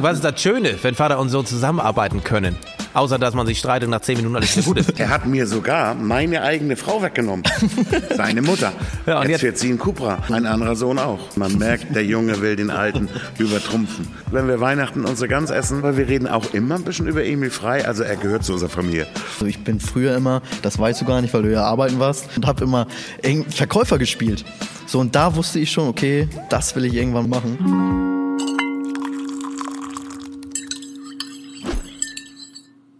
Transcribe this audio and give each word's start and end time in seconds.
Was 0.00 0.18
ist 0.18 0.22
das 0.24 0.40
Schöne, 0.40 0.76
wenn 0.82 0.94
Vater 0.94 1.18
und 1.18 1.28
Sohn 1.28 1.44
zusammenarbeiten 1.44 2.22
können? 2.22 2.54
Außer, 2.94 3.18
dass 3.18 3.34
man 3.34 3.48
sich 3.48 3.58
streitet 3.58 3.86
und 3.86 3.90
nach 3.90 4.00
zehn 4.00 4.16
Minuten 4.16 4.36
alles 4.36 4.56
wieder 4.56 4.64
gut 4.66 4.78
ist. 4.78 5.00
Er 5.00 5.08
hat 5.08 5.26
mir 5.26 5.44
sogar 5.44 5.96
meine 5.96 6.42
eigene 6.42 6.76
Frau 6.76 7.02
weggenommen. 7.02 7.42
Seine 8.16 8.40
Mutter. 8.42 8.72
Ja, 9.06 9.16
und 9.18 9.22
jetzt, 9.24 9.30
jetzt- 9.32 9.42
wird 9.42 9.58
sie 9.58 9.70
ein 9.70 9.78
Cupra. 9.80 10.22
Ein 10.30 10.46
anderer 10.46 10.76
Sohn 10.76 11.00
auch. 11.00 11.18
Man 11.36 11.58
merkt, 11.58 11.96
der 11.96 12.04
Junge 12.04 12.40
will 12.40 12.54
den 12.54 12.70
Alten 12.70 13.08
übertrumpfen. 13.38 14.06
Wenn 14.30 14.46
wir 14.46 14.60
Weihnachten 14.60 15.04
unsere 15.04 15.26
Gans 15.26 15.50
essen, 15.50 15.82
weil 15.82 15.96
wir 15.96 16.06
reden 16.06 16.28
auch 16.28 16.54
immer 16.54 16.76
ein 16.76 16.84
bisschen 16.84 17.08
über 17.08 17.24
Emil 17.24 17.50
Frei. 17.50 17.84
Also 17.84 18.04
er 18.04 18.14
gehört 18.14 18.44
zu 18.44 18.52
unserer 18.52 18.70
Familie. 18.70 19.08
Also 19.34 19.46
ich 19.46 19.64
bin 19.64 19.80
früher 19.80 20.14
immer, 20.16 20.42
das 20.62 20.78
weißt 20.78 21.00
du 21.00 21.06
gar 21.06 21.20
nicht, 21.22 21.34
weil 21.34 21.42
du 21.42 21.50
ja 21.50 21.64
arbeiten 21.64 21.98
warst, 21.98 22.28
und 22.36 22.46
habe 22.46 22.62
immer 22.62 22.86
Verkäufer 23.48 23.98
gespielt. 23.98 24.44
So 24.86 25.00
und 25.00 25.16
da 25.16 25.34
wusste 25.34 25.58
ich 25.58 25.72
schon, 25.72 25.88
okay, 25.88 26.28
das 26.50 26.76
will 26.76 26.84
ich 26.84 26.94
irgendwann 26.94 27.28
machen. 27.28 28.27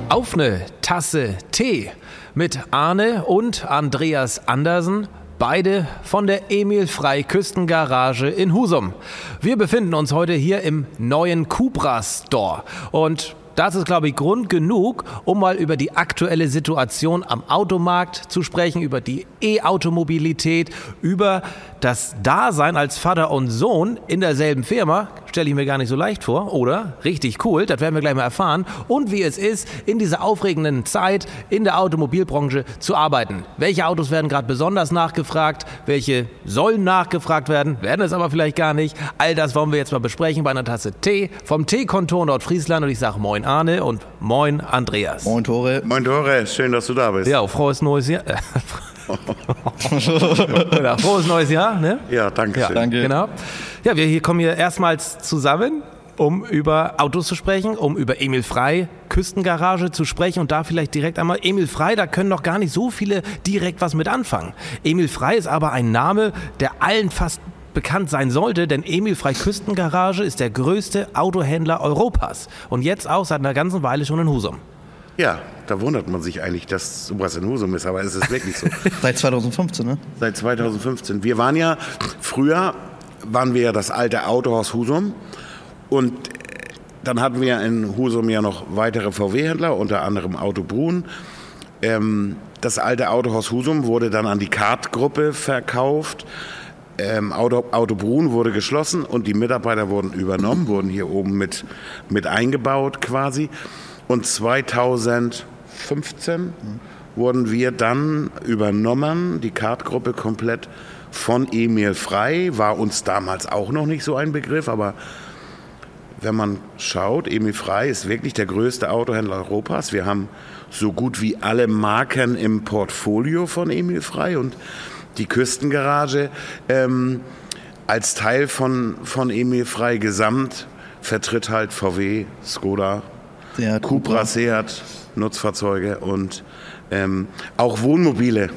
Auf 0.09 0.33
eine 0.33 0.65
Tasse 0.81 1.37
Tee 1.53 1.91
mit 2.35 2.59
Arne 2.71 3.27
und 3.27 3.67
Andreas 3.67 4.49
Andersen. 4.49 5.07
Beide 5.39 5.87
von 6.03 6.27
der 6.27 6.51
Emil 6.51 6.87
Frei 6.87 7.23
Küstengarage 7.23 8.27
in 8.27 8.55
Husum. 8.55 8.95
Wir 9.43 9.59
befinden 9.59 9.93
uns 9.93 10.13
heute 10.13 10.33
hier 10.33 10.63
im 10.63 10.87
neuen 10.97 11.51
Cupra 11.51 12.03
Store. 12.03 12.63
Und 12.91 13.37
das 13.55 13.75
ist, 13.75 13.85
glaube 13.85 14.09
ich, 14.09 14.17
Grund 14.17 14.49
genug, 14.49 15.05
um 15.27 15.41
mal 15.41 15.57
über 15.57 15.77
die 15.77 15.95
aktuelle 15.95 16.49
Situation 16.49 17.23
am 17.23 17.43
Automarkt 17.47 18.17
zu 18.33 18.43
sprechen, 18.43 18.81
über 18.81 19.03
die 19.03 19.27
E-Automobilität, 19.43 20.71
über 21.03 21.43
das 21.81 22.15
Dasein 22.23 22.77
als 22.77 22.99
Vater 22.99 23.31
und 23.31 23.49
Sohn 23.49 23.99
in 24.07 24.21
derselben 24.21 24.65
Firma. 24.65 25.09
Stelle 25.27 25.49
ich 25.49 25.55
mir 25.55 25.67
gar 25.67 25.79
nicht 25.79 25.89
so 25.89 25.97
leicht 25.97 26.25
vor, 26.25 26.53
oder? 26.53 26.95
Richtig 27.05 27.45
cool, 27.45 27.67
das 27.67 27.81
werden 27.81 27.95
wir 27.95 28.01
gleich 28.01 28.15
mal 28.15 28.23
erfahren. 28.23 28.67
Und 28.89 29.11
wie 29.11 29.23
es 29.23 29.39
ist, 29.39 29.69
in 29.87 29.99
dieser 29.99 30.23
aufregenden 30.23 30.85
Zeit 30.85 31.27
in 31.51 31.65
der 31.65 31.79
Automobilbranche 31.79 32.65
zu 32.79 32.95
arbeiten. 32.95 33.45
Welche 33.57 33.87
Autos 33.87 34.11
werden 34.11 34.29
gerade 34.29 34.47
besonders 34.47 34.91
nachgefragt? 34.91 35.67
Welche 35.87 36.27
sollen 36.45 36.85
nachgefragt 36.85 37.49
werden? 37.49 37.81
Werden 37.83 38.03
es 38.03 38.13
aber 38.13 38.31
vielleicht 38.31 38.57
gar 38.57 38.75
nicht. 38.75 38.97
All 39.19 39.35
das 39.35 39.55
wollen 39.55 39.71
wir 39.71 39.79
jetzt 39.79 39.93
mal 39.93 39.99
besprechen 39.99 40.45
bei 40.45 40.51
einer 40.51 40.65
Tasse 40.65 40.93
Tee 40.93 41.31
vom 41.45 41.67
Teekontor 41.67 42.27
Nordfriesland. 42.27 42.85
Und 42.85 42.91
ich 42.91 42.99
sage 42.99 43.19
Moin 43.19 43.45
Arne 43.45 43.85
und 43.85 44.07
Moin 44.21 44.61
Andreas. 44.61 45.25
Moin 45.25 45.45
Tore. 45.45 45.83
Moin 45.85 46.05
Dore, 46.05 46.47
schön, 46.47 46.73
dass 46.73 46.87
du 46.87 46.95
da 46.95 47.11
bist. 47.11 47.29
Ja, 47.29 47.47
frohes 47.47 47.83
neues 47.83 48.09
Jahr. 48.09 48.25
ja, 50.83 50.97
frohes 50.99 51.27
neues 51.27 51.51
Jahr, 51.51 51.79
ne? 51.81 51.99
Ja, 52.11 52.31
danke 52.31 52.65
schön. 52.65 52.75
danke. 52.75 53.03
Genau. 53.03 53.29
Ja, 53.85 53.97
wir 53.97 54.05
hier 54.05 54.21
kommen 54.21 54.41
hier 54.41 54.57
erstmals 54.57 55.19
zusammen, 55.19 55.83
um 56.17 56.45
über 56.45 56.95
Autos 56.99 57.27
zu 57.27 57.35
sprechen, 57.35 57.77
um 57.77 57.97
über 57.97 58.21
Emil 58.21 58.43
Frei, 58.43 58.89
Küstengarage 59.09 59.91
zu 59.91 60.05
sprechen 60.05 60.41
und 60.41 60.51
da 60.51 60.65
vielleicht 60.65 60.95
direkt 60.95 61.19
einmal 61.19 61.39
Emil 61.43 61.67
Frei, 61.67 61.95
da 61.95 62.07
können 62.07 62.29
noch 62.29 62.43
gar 62.43 62.59
nicht 62.59 62.73
so 62.73 62.91
viele 62.91 63.23
direkt 63.47 63.81
was 63.81 63.95
mit 63.95 64.09
anfangen. 64.09 64.53
Emil 64.85 65.09
Frei 65.09 65.37
ist 65.37 65.47
aber 65.47 65.73
ein 65.73 65.93
Name, 65.93 66.33
der 66.61 66.83
allen 66.83 67.11
fast 67.11 67.41
bekannt 67.75 68.11
sein 68.11 68.31
sollte, 68.31 68.67
denn 68.67 68.83
Emil 68.83 69.15
Frei 69.15 69.33
Küstengarage 69.33 70.25
ist 70.25 70.41
der 70.41 70.51
größte 70.51 71.09
Autohändler 71.15 71.81
Europas 71.81 72.49
und 72.69 72.83
jetzt 72.83 73.09
auch 73.09 73.25
seit 73.25 73.39
einer 73.39 73.55
ganzen 73.55 73.83
Weile 73.83 74.05
schon 74.05 74.19
in 74.19 74.29
Husum. 74.29 74.59
Ja, 75.19 75.41
da 75.67 75.81
wundert 75.81 76.09
man 76.09 76.23
sich 76.23 76.43
eigentlich, 76.43 76.67
dass 76.67 77.09
sowas 77.09 77.35
in 77.35 77.45
Husum 77.45 77.75
ist, 77.75 77.87
aber 77.87 78.03
es 78.03 78.15
ist 78.15 78.31
wirklich 78.31 78.57
so. 78.57 78.69
Seit 79.03 79.19
2015, 79.19 79.85
ne? 79.85 79.99
Seit 80.21 80.37
2015. 80.37 81.25
Wir 81.25 81.37
waren 81.37 81.57
ja, 81.57 81.77
früher 82.21 82.75
waren 83.25 83.53
wir 83.53 83.63
ja 83.63 83.73
das 83.73 83.91
alte 83.91 84.29
Autohaus 84.29 84.75
Husum 84.75 85.15
und 85.89 86.13
dann 87.03 87.21
hatten 87.21 87.41
wir 87.41 87.61
in 87.63 87.97
Husum 87.97 88.31
ja 88.31 88.41
noch 88.41 88.67
weitere 88.77 89.11
VW-Händler, 89.11 89.77
unter 89.77 90.03
anderem 90.03 90.37
Auto 90.37 90.63
Brun. 90.63 91.05
Ähm, 91.83 92.37
das 92.61 92.79
alte 92.79 93.11
Autohaus 93.11 93.51
Husum 93.51 93.87
wurde 93.87 94.11
dann 94.11 94.27
an 94.27 94.39
die 94.39 94.49
Kart-Gruppe 94.49 95.33
verkauft. 95.33 96.27
Ähm, 96.97 97.33
Auto, 97.33 97.65
Auto 97.73 97.97
Brun 97.97 98.31
wurde 98.31 98.53
geschlossen 98.53 99.03
und 99.05 99.27
die 99.27 99.35
Mitarbeiter 99.35 99.89
wurden 99.89 100.13
übernommen, 100.13 100.69
wurden 100.69 100.89
hier 100.89 101.11
oben 101.11 101.33
mit, 101.33 101.65
mit 102.09 102.29
eingebaut 102.29 103.01
quasi. 103.01 103.51
Und 104.09 104.27
2015 104.27 106.55
wurden 107.15 107.51
wir 107.51 107.73
dann 107.73 108.31
übernommen, 108.47 109.43
die 109.43 109.51
Kartgruppe 109.51 110.15
komplett 110.15 110.71
von 111.11 111.49
Emil 111.53 111.95
Frei, 111.95 112.51
war 112.53 112.79
uns 112.79 113.03
damals 113.05 113.47
auch 113.47 113.71
noch 113.71 113.87
nicht 113.87 114.05
so 114.05 114.17
ein 114.17 114.33
Begriff, 114.33 114.69
aber 114.69 114.95
wenn 116.21 116.35
man 116.35 116.59
schaut, 116.79 117.29
Emil 117.29 117.53
Frei 117.53 117.89
ist 117.89 118.09
wirklich 118.09 118.33
der 118.33 118.47
größte 118.47 118.91
Autohändler 118.91 119.37
Europas. 119.37 119.93
Wir 119.93 120.05
haben 120.05 120.29
so 120.71 120.93
gut 120.93 121.21
wie 121.21 121.37
alle 121.37 121.69
Marken 121.69 122.37
im 122.37 122.65
Portfolio 122.65 123.47
von 123.47 123.71
Emil 123.71 124.01
Frei 124.01 124.39
und 124.39 124.57
die 125.17 125.27
Küstengarage 125.27 126.31
ähm, 126.69 127.21
als 127.87 128.15
Teil 128.15 128.49
von, 128.49 128.97
von 129.05 129.31
Emil 129.31 129.65
Frei 129.65 129.99
gesamt 129.99 130.67
vertritt 131.01 131.51
halt 131.51 131.73
VW, 131.73 132.27
Skoda, 132.45 133.03
Der 133.59 133.81
Cupra, 133.81 134.25
Seat, 134.25 134.83
Nutzfahrzeuge 135.17 135.99
und 135.99 136.45
ähm, 136.93 137.27
auch 137.57 137.83
Wohnmobile. 137.83 138.51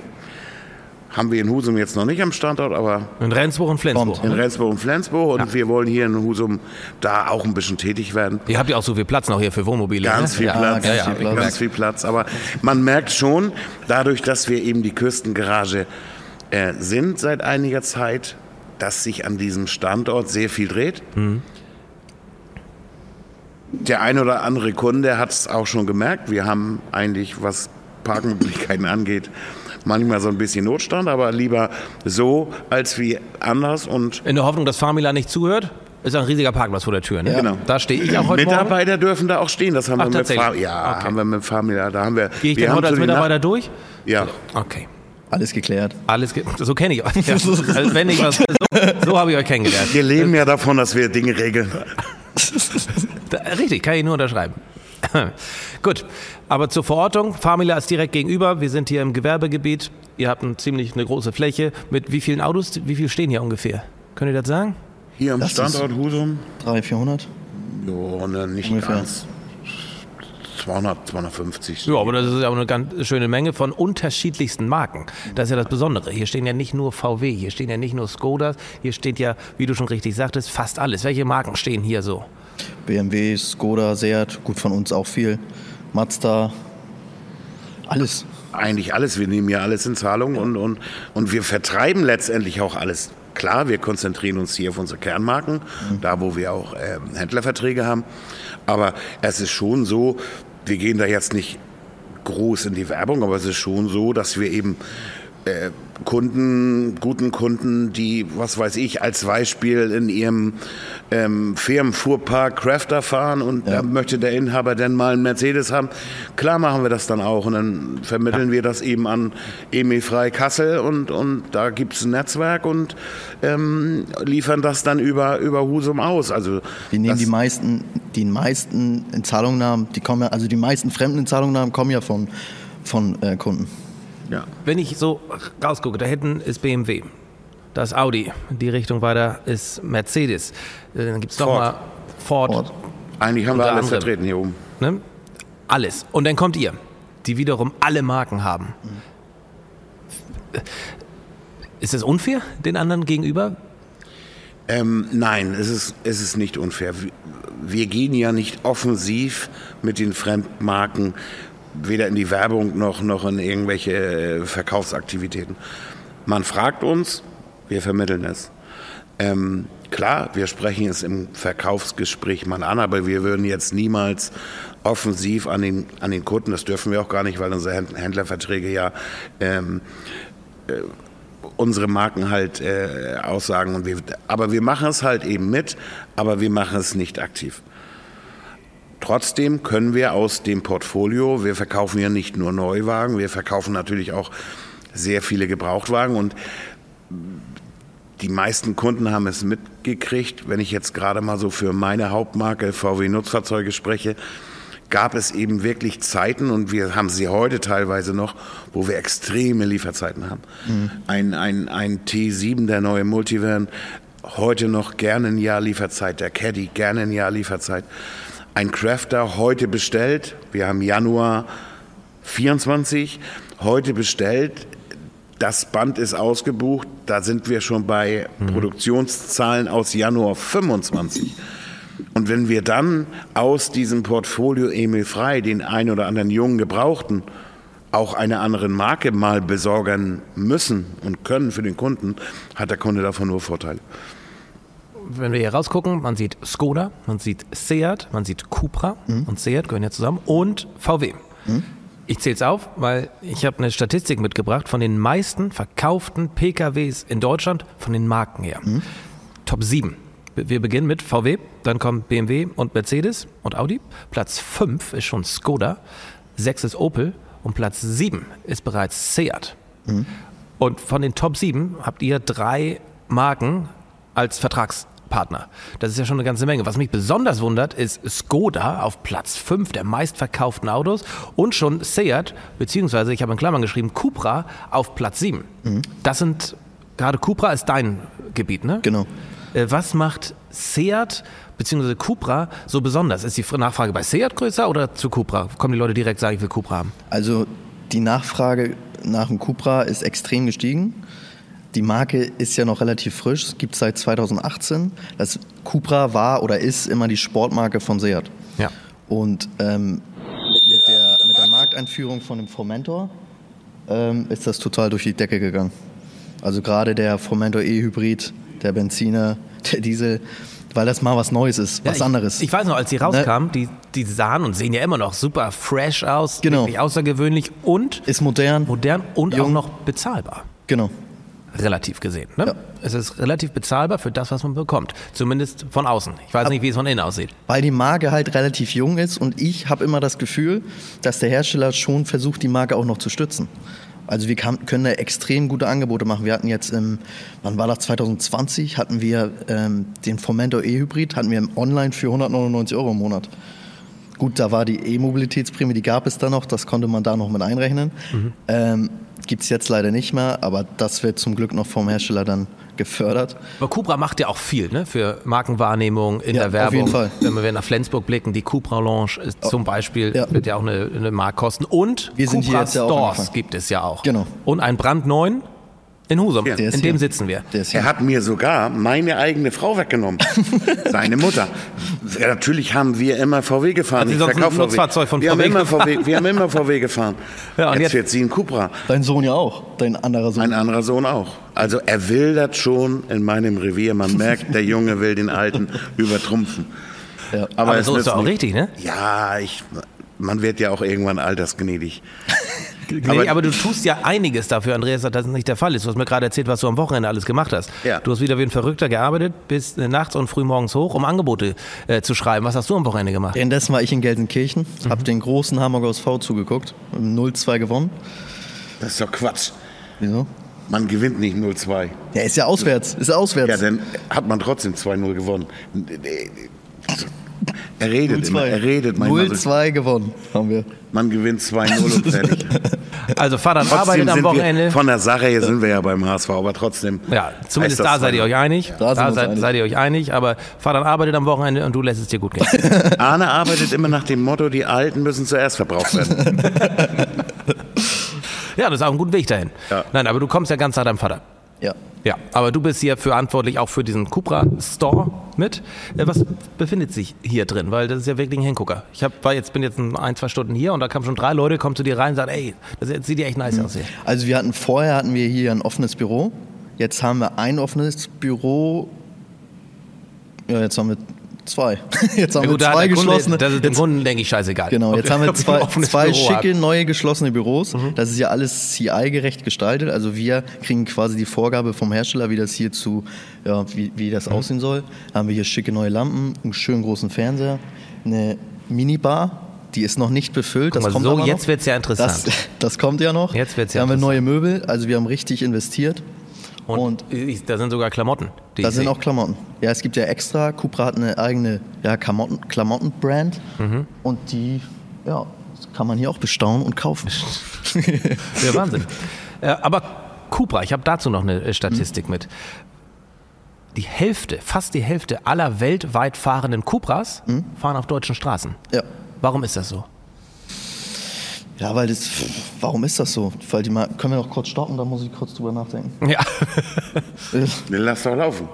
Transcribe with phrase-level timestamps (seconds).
[1.09, 4.21] Haben wir in Husum jetzt noch nicht am Standort, aber In Rendsburg und Flensburg.
[4.21, 4.25] Kommt.
[4.25, 6.61] in Rendsburg und Flensburg und wir wollen hier in Husum
[7.01, 8.39] da auch ein bisschen tätig werden.
[8.47, 10.07] Ihr habt ja auch so viel Platz noch hier für Wohnmobile.
[10.07, 10.37] Ganz ne?
[10.37, 12.05] viel ja, Platz, Ja, ja, viel ganz viel Platz.
[12.05, 12.25] Aber
[12.61, 13.51] man merkt schon,
[13.87, 15.85] dadurch, dass wir eben die Küstengarage
[16.51, 18.37] äh, sind seit einiger Zeit,
[18.79, 21.03] dass sich an diesem Standort sehr viel dreht.
[23.71, 26.29] Der ein oder andere Kunde hat es auch schon gemerkt.
[26.29, 27.69] Wir haben eigentlich, was
[28.03, 29.29] Parkmöglichkeiten angeht,
[29.85, 31.69] manchmal so ein bisschen Notstand, aber lieber
[32.03, 33.87] so als wie anders.
[33.87, 35.71] Und In der Hoffnung, dass Famila nicht zuhört,
[36.03, 37.23] ist ein riesiger Parkplatz vor der Tür.
[37.23, 37.33] Ne?
[37.33, 37.57] Genau.
[37.65, 38.57] Da stehe ich auch heute Morgen.
[38.57, 39.73] Mitarbeiter dürfen da auch stehen.
[39.73, 40.27] Das haben Ach, wir mit?
[40.27, 41.05] Fam ja, Okay.
[41.05, 41.89] haben wir mit Familie.
[41.91, 42.29] Da haben wir.
[42.41, 43.65] Gehe ich wir dann haben heute als Mitarbeiter durch?
[43.67, 44.27] Nacht- Ja.
[44.53, 44.87] Okay.
[45.29, 45.95] Alles geklärt.
[46.07, 47.15] Alles, ge- so kenne ich euch.
[47.27, 47.35] Ja.
[47.75, 48.43] Also wenn ich was, so,
[49.05, 49.93] so habe ich euch kennengelernt.
[49.93, 51.71] Wir leben ja davon, dass wir Dinge regeln.
[53.29, 54.53] Da, richtig, kann ich nur unterschreiben.
[55.83, 56.05] Gut,
[56.49, 57.33] aber zur Verortung.
[57.33, 58.61] Famila ist direkt gegenüber.
[58.61, 59.91] Wir sind hier im Gewerbegebiet.
[60.17, 61.71] Ihr habt ein ziemlich eine große Fläche.
[61.89, 62.81] Mit wie vielen Autos?
[62.85, 63.83] Wie viel stehen hier ungefähr?
[64.15, 64.75] Könnt ihr das sagen?
[65.17, 66.39] Hier am Das Standort Husum.
[66.63, 67.27] 300, 400?
[67.87, 68.95] Jo, ne, nicht Ungefähr.
[68.97, 69.25] ganz.
[70.57, 71.85] 200, 250.
[71.85, 75.05] Ja, aber das ist ja auch eine ganz schöne Menge von unterschiedlichsten Marken.
[75.35, 76.11] Das ist ja das Besondere.
[76.11, 79.35] Hier stehen ja nicht nur VW, hier stehen ja nicht nur Skodas, hier steht ja,
[79.57, 81.03] wie du schon richtig sagtest, fast alles.
[81.03, 82.25] Welche Marken stehen hier so?
[82.85, 85.39] BMW, Skoda, Seat, gut von uns auch viel.
[85.93, 86.51] Mazda,
[87.87, 88.25] alles.
[88.53, 89.19] Eigentlich alles.
[89.19, 90.79] Wir nehmen ja alles in Zahlung und, und,
[91.13, 93.11] und wir vertreiben letztendlich auch alles.
[93.33, 95.61] Klar, wir konzentrieren uns hier auf unsere Kernmarken,
[96.01, 98.03] da wo wir auch ähm, Händlerverträge haben.
[98.65, 100.17] Aber es ist schon so,
[100.65, 101.59] wir gehen da jetzt nicht
[102.23, 104.77] groß in die Werbung, aber es ist schon so, dass wir eben
[105.45, 105.71] äh,
[106.05, 110.53] Kunden, guten Kunden, die, was weiß ich, als Beispiel in ihrem
[111.11, 113.75] ähm, Firmenfuhrpark Crafter fahren und ja.
[113.75, 115.89] da möchte der Inhaber denn mal einen Mercedes haben.
[116.35, 118.53] Klar machen wir das dann auch und dann vermitteln ja.
[118.53, 119.31] wir das eben an
[119.71, 122.95] EMI Frei Kassel und, und da gibt es ein Netzwerk und
[123.43, 126.31] ähm, liefern das dann über, über Husum aus.
[126.31, 127.83] Also wir nehmen die meisten,
[128.15, 132.27] die meisten Zahlungnahmen, die kommen ja, also die meisten fremden Zahlungnahmen kommen ja von,
[132.83, 133.67] von äh, Kunden.
[134.31, 134.45] Ja.
[134.65, 135.19] Wenn ich so
[135.63, 137.03] rausgucke, da hinten ist BMW,
[137.73, 140.51] da ist Audi, in die Richtung weiter ist Mercedes.
[140.95, 141.75] Äh, dann gibt es nochmal
[142.17, 142.51] Ford.
[142.51, 142.73] Ford.
[143.19, 144.01] Eigentlich haben wir alles andere.
[144.01, 144.55] vertreten hier oben.
[144.79, 145.01] Ne?
[145.67, 146.05] Alles.
[146.11, 146.73] Und dann kommt ihr,
[147.25, 148.73] die wiederum alle Marken haben.
[148.83, 150.61] Mhm.
[151.79, 153.55] Ist es unfair den anderen gegenüber?
[154.67, 156.93] Ähm, nein, es ist, es ist nicht unfair.
[157.61, 159.49] Wir gehen ja nicht offensiv
[159.81, 161.13] mit den Fremdmarken
[161.73, 165.55] weder in die Werbung noch, noch in irgendwelche äh, Verkaufsaktivitäten.
[166.25, 167.23] Man fragt uns,
[167.69, 168.51] wir vermitteln es.
[169.19, 174.31] Ähm, klar, wir sprechen es im Verkaufsgespräch mal an, aber wir würden jetzt niemals
[174.83, 178.69] offensiv an den, an den Kunden, das dürfen wir auch gar nicht, weil unsere Händlerverträge
[178.69, 178.91] ja
[179.39, 179.81] ähm,
[180.67, 180.81] äh,
[181.57, 183.75] unsere Marken halt äh, aussagen.
[183.75, 183.97] Und wir,
[184.27, 185.77] aber wir machen es halt eben mit,
[186.15, 187.61] aber wir machen es nicht aktiv.
[189.01, 194.13] Trotzdem können wir aus dem Portfolio, wir verkaufen ja nicht nur Neuwagen, wir verkaufen natürlich
[194.13, 194.31] auch
[194.93, 196.35] sehr viele Gebrauchtwagen und
[198.21, 200.47] die meisten Kunden haben es mitgekriegt.
[200.47, 204.15] Wenn ich jetzt gerade mal so für meine Hauptmarke VW Nutzfahrzeuge spreche,
[204.91, 208.35] gab es eben wirklich Zeiten und wir haben sie heute teilweise noch,
[208.73, 210.41] wo wir extreme Lieferzeiten haben.
[210.67, 210.91] Mhm.
[211.07, 213.67] Ein, ein, ein T7, der neue Multivan,
[214.23, 216.19] heute noch gerne ein Jahr Lieferzeit.
[216.19, 217.85] Der Caddy, gerne ein Jahr Lieferzeit
[218.53, 220.35] ein Crafter heute bestellt.
[220.51, 221.45] Wir haben Januar
[222.23, 223.19] 24
[223.61, 224.67] heute bestellt.
[225.39, 226.87] Das Band ist ausgebucht.
[227.05, 228.47] Da sind wir schon bei mhm.
[228.47, 231.33] Produktionszahlen aus Januar 25.
[232.13, 237.23] Und wenn wir dann aus diesem Portfolio Emil Frei den ein oder anderen jungen Gebrauchten
[237.91, 242.15] auch einer anderen Marke mal besorgen müssen und können für den Kunden,
[242.55, 243.79] hat der Kunde davon nur Vorteile
[245.17, 249.23] wenn wir hier rausgucken, man sieht Skoda, man sieht Seat, man sieht Cupra mhm.
[249.23, 251.13] und Seat gehören ja zusammen und VW.
[251.45, 251.63] Mhm.
[252.07, 257.05] Ich zähle es auf, weil ich habe eine Statistik mitgebracht von den meisten verkauften PKWs
[257.07, 258.59] in Deutschland von den Marken her.
[258.63, 258.81] Mhm.
[259.45, 259.95] Top 7.
[260.35, 263.81] Wir beginnen mit VW, dann kommen BMW und Mercedes und Audi.
[264.11, 265.77] Platz 5 ist schon Skoda,
[266.37, 269.55] 6 ist Opel und Platz 7 ist bereits Seat.
[269.85, 270.05] Mhm.
[270.57, 273.67] Und von den Top 7 habt ihr drei Marken
[274.13, 275.49] als Vertrags Partner.
[275.77, 276.65] Das ist ja schon eine ganze Menge.
[276.65, 281.03] Was mich besonders wundert, ist Skoda auf Platz 5 der meistverkauften Autos
[281.35, 285.43] und schon Seat, beziehungsweise ich habe in Klammern geschrieben, Cupra auf Platz 7.
[285.63, 285.83] Mhm.
[286.01, 286.55] Das sind,
[286.97, 287.99] gerade Cupra ist dein
[288.33, 288.79] Gebiet, ne?
[288.81, 289.05] Genau.
[289.53, 291.23] Äh, was macht Seat
[291.57, 291.93] bzw.
[291.95, 293.23] Cupra so besonders?
[293.23, 295.49] Ist die Nachfrage bei Seat größer oder zu Cupra?
[295.57, 296.93] Kommen die Leute direkt sagen, ich will Cupra haben?
[297.09, 297.45] Also
[297.91, 301.03] die Nachfrage nach dem Cupra ist extrem gestiegen.
[301.75, 304.91] Die Marke ist ja noch relativ frisch, es gibt seit 2018.
[305.17, 308.29] Das Cupra war oder ist immer die Sportmarke von Seat.
[308.57, 308.69] Ja.
[309.07, 310.01] Und ähm,
[310.69, 313.09] mit, der, mit der Markteinführung von dem Formentor
[313.87, 315.71] ähm, ist das total durch die Decke gegangen.
[316.41, 319.37] Also gerade der Formentor E-Hybrid, der Benziner,
[319.71, 320.19] der Diesel,
[320.73, 322.41] weil das mal was Neues ist, was ja, ich, anderes.
[322.41, 323.51] Ich weiß noch, als die rauskamen, ne?
[323.53, 326.61] die, die sahen und sehen ja immer noch super fresh aus, genau.
[326.61, 329.47] wirklich außergewöhnlich und ist modern, modern und jung.
[329.47, 330.43] auch noch bezahlbar.
[330.67, 330.89] Genau
[331.57, 332.29] relativ gesehen.
[332.37, 332.47] Ne?
[332.47, 332.55] Ja.
[332.81, 334.93] Es ist relativ bezahlbar für das, was man bekommt.
[335.13, 336.13] Zumindest von außen.
[336.27, 337.29] Ich weiß nicht, wie es von innen aussieht.
[337.47, 340.63] Weil die Marke halt relativ jung ist und ich habe immer das Gefühl,
[341.01, 343.47] dass der Hersteller schon versucht, die Marke auch noch zu stützen.
[344.07, 346.25] Also wir kann, können da extrem gute Angebote machen.
[346.25, 346.99] Wir hatten jetzt im,
[347.43, 352.75] wann war das, 2020, hatten wir ähm, den Formentor E-Hybrid, hatten wir online für 199
[352.75, 353.29] Euro im Monat.
[354.17, 357.29] Gut, da war die E-Mobilitätsprämie, die gab es da noch, das konnte man da noch
[357.29, 357.91] mit einrechnen.
[358.11, 358.33] Mhm.
[358.47, 358.89] Ähm,
[359.27, 362.47] Gibt es jetzt leider nicht mehr, aber das wird zum Glück noch vom Hersteller dann
[362.77, 363.35] gefördert.
[363.59, 364.85] Aber Cupra macht ja auch viel ne?
[364.85, 366.67] für Markenwahrnehmung in ja, der Werbung.
[366.67, 367.11] Auf jeden Fall.
[367.19, 370.31] Wenn wir nach Flensburg blicken, die Cupra Lounge ist oh, zum Beispiel, ja.
[370.31, 371.65] wird ja auch eine, eine Mark kosten.
[371.65, 374.03] Und wir sind Cupra Stores gibt es ja auch.
[374.03, 374.25] Genau.
[374.45, 375.43] Und einen brandneuen
[376.09, 376.55] in Husum, ja.
[376.55, 377.43] in dem sitzen wir.
[377.53, 380.19] Er hat mir sogar meine eigene Frau weggenommen.
[380.89, 381.47] Seine Mutter.
[382.19, 384.09] Ja, natürlich haben wir immer VW gefahren.
[384.09, 385.43] Also ich verkaufe Nutzfahrzeug von wir VW.
[385.43, 385.99] Haben immer VW.
[386.05, 387.15] Wir haben immer VW gefahren.
[387.55, 388.69] Ja, jetzt, jetzt wird sie ein Cupra.
[388.89, 389.63] Dein Sohn ja auch.
[389.77, 390.43] Dein anderer Sohn.
[390.43, 391.37] Ein anderer Sohn auch.
[391.55, 393.93] Also er will das schon in meinem Revier.
[393.93, 396.65] Man merkt, der Junge will den Alten übertrumpfen.
[397.31, 397.47] Ja.
[397.55, 398.67] Aber, Aber so ist doch auch richtig, ne?
[398.77, 399.63] Ja, ich,
[400.17, 402.01] man wird ja auch irgendwann altersgnädig.
[402.91, 405.85] Nee, aber, aber, du tust ja einiges dafür, Andreas, dass das nicht der Fall ist.
[405.85, 407.69] Du hast mir gerade erzählt, was du am Wochenende alles gemacht hast.
[407.83, 407.99] Ja.
[407.99, 411.05] Du hast wieder wie ein Verrückter gearbeitet, bis äh, nachts und früh morgens hoch, um
[411.05, 411.55] Angebote
[411.87, 412.45] äh, zu schreiben.
[412.45, 413.35] Was hast du am Wochenende gemacht?
[413.35, 414.89] Währenddessen war ich in Gelsenkirchen, mhm.
[414.89, 417.89] habe den großen Hamburger SV zugeguckt, 0-2 gewonnen.
[418.79, 419.51] Das ist doch Quatsch.
[419.99, 420.25] Wieso?
[420.69, 421.89] Man gewinnt nicht 0-2.
[422.13, 422.93] Ja, ist ja auswärts.
[422.93, 423.49] Ist ja auswärts.
[423.49, 423.79] Ja, dann
[424.09, 425.45] hat man trotzdem 2-0 gewonnen.
[427.79, 429.25] Er redet immer, er redet manchmal.
[429.25, 430.65] 0-2 gewonnen haben wir.
[430.91, 432.45] Man gewinnt 2-0 und fertig.
[433.17, 434.65] Also Vater arbeitet am Wochenende.
[434.65, 436.99] Wir, von der Sache her sind wir ja beim HSV, aber trotzdem.
[437.09, 438.73] Ja, zumindest da seid ihr euch einig.
[438.77, 442.01] Da, da seid, seid, ihr euch einig, aber Vater arbeitet am Wochenende und du lässt
[442.01, 442.45] es dir gut gehen.
[442.97, 446.41] Arne arbeitet immer nach dem Motto, die Alten müssen zuerst verbraucht werden.
[448.57, 449.49] ja, das ist auch ein guter Weg dahin.
[449.69, 449.85] Ja.
[449.93, 451.21] Nein, aber du kommst ja ganz nach deinem Vater.
[451.61, 451.73] Ja.
[452.03, 455.61] Ja, aber du bist hier verantwortlich auch für diesen Cupra Store mit.
[455.97, 456.25] Äh, was
[456.57, 457.69] befindet sich hier drin?
[457.69, 458.83] Weil das ist ja wirklich ein Hingucker.
[458.93, 461.33] Ich hab, war jetzt, bin jetzt ein, zwei Stunden hier und da kamen schon drei
[461.33, 463.65] Leute, kommen zu dir rein und sagen, ey, das sieht ja echt nice mhm.
[463.65, 463.85] aus hier.
[464.05, 466.31] Also wir hatten vorher hatten wir hier ein offenes Büro.
[466.77, 468.89] Jetzt haben wir ein offenes Büro.
[470.47, 470.97] Ja, jetzt haben wir
[471.45, 471.79] Zwei.
[472.15, 473.37] Jetzt haben ja, gut, wir zwei geschlossene.
[473.37, 474.69] Kunde, das ist dem Kunden, denke ich, scheißegal.
[474.69, 477.73] Genau, jetzt haben wir zwei, zwei schicke neue geschlossene Büros.
[477.73, 477.95] Mhm.
[477.95, 479.89] Das ist ja alles CI-gerecht gestaltet.
[479.89, 483.03] Also wir kriegen quasi die Vorgabe vom Hersteller, wie das hier zu,
[483.43, 484.35] ja, wie, wie das mhm.
[484.35, 484.83] aussehen soll.
[485.11, 487.59] Da haben wir hier schicke neue Lampen, einen schönen großen Fernseher,
[488.05, 488.37] eine
[488.69, 489.47] Minibar.
[489.73, 490.75] Die ist noch nicht befüllt.
[490.75, 492.27] Das kommt so, jetzt wird es ja interessant.
[492.27, 493.33] Das, das, kommt ja noch.
[493.33, 496.03] Jetzt wird's ja Da haben wir neue Möbel, also wir haben richtig investiert.
[496.79, 498.29] Und, und da sind sogar Klamotten.
[498.55, 499.35] da sind auch Klamotten.
[499.61, 500.51] Ja, es gibt ja extra.
[500.51, 503.39] Cupra hat eine eigene ja, Klamotten, Klamotten-Brand.
[503.59, 503.87] Mhm.
[504.03, 504.61] Und die
[505.05, 505.25] ja,
[505.73, 507.09] kann man hier auch bestaunen und kaufen.
[508.45, 508.85] ja, Wahnsinn.
[509.41, 509.81] Äh, aber
[510.29, 512.11] Cupra, ich habe dazu noch eine äh, Statistik mhm.
[512.11, 512.27] mit.
[513.77, 517.45] Die Hälfte, fast die Hälfte aller weltweit fahrenden Cupras mhm.
[517.55, 518.55] fahren auf deutschen Straßen.
[518.71, 518.83] Ja.
[519.21, 519.85] Warum ist das so?
[521.61, 522.09] Ja, weil das,
[522.59, 523.31] warum ist das so?
[523.51, 526.09] Weil die mal, können wir noch kurz stoppen, da muss ich kurz drüber nachdenken.
[526.09, 526.19] Ja.
[527.69, 528.49] Lass doch laufen.